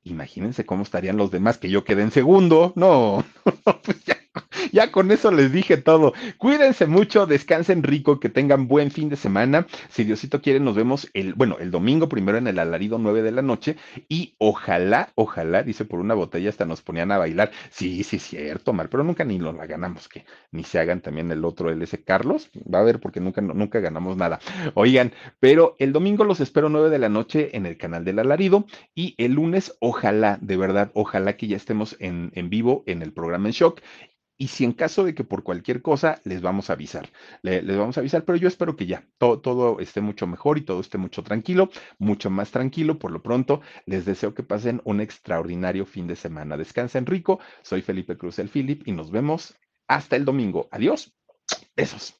[0.03, 2.73] Imagínense cómo estarían los demás que yo quedé en segundo.
[2.77, 3.25] No,
[3.85, 4.20] pues ya
[4.73, 6.13] ya con eso les dije todo.
[6.39, 9.67] Cuídense mucho, descansen rico, que tengan buen fin de semana.
[9.89, 13.33] Si Diosito quiere, nos vemos el, bueno, el domingo primero en el alarido 9 de
[13.33, 13.77] la noche
[14.09, 17.51] y ojalá, ojalá, dice por una botella hasta nos ponían a bailar.
[17.71, 21.31] Sí, sí, cierto, Mar, pero nunca ni nos la ganamos, que ni se hagan también
[21.31, 22.51] el otro, ese Carlos.
[22.73, 24.41] Va a ver porque nunca, nunca ganamos nada.
[24.75, 28.67] Oigan, pero el domingo los espero 9 de la noche en el canal del alarido
[28.95, 33.13] y el lunes, ojalá, de verdad, ojalá que ya estemos en, en vivo en el
[33.13, 33.81] programa en shock
[34.41, 37.11] y si en caso de que por cualquier cosa, les vamos a avisar.
[37.43, 40.63] les vamos a avisar, pero yo espero que ya todo, todo esté mucho mejor y
[40.63, 41.69] todo esté mucho tranquilo,
[41.99, 42.99] mucho más tranquilo.
[42.99, 46.57] Por lo pronto, les deseo que pasen un extraordinario fin de semana.
[46.57, 47.39] Descansen rico.
[47.63, 50.69] Soy Felipe Cruz el Philip y nos vemos hasta el domingo.
[50.73, 51.15] Adiós.
[51.77, 52.20] Besos.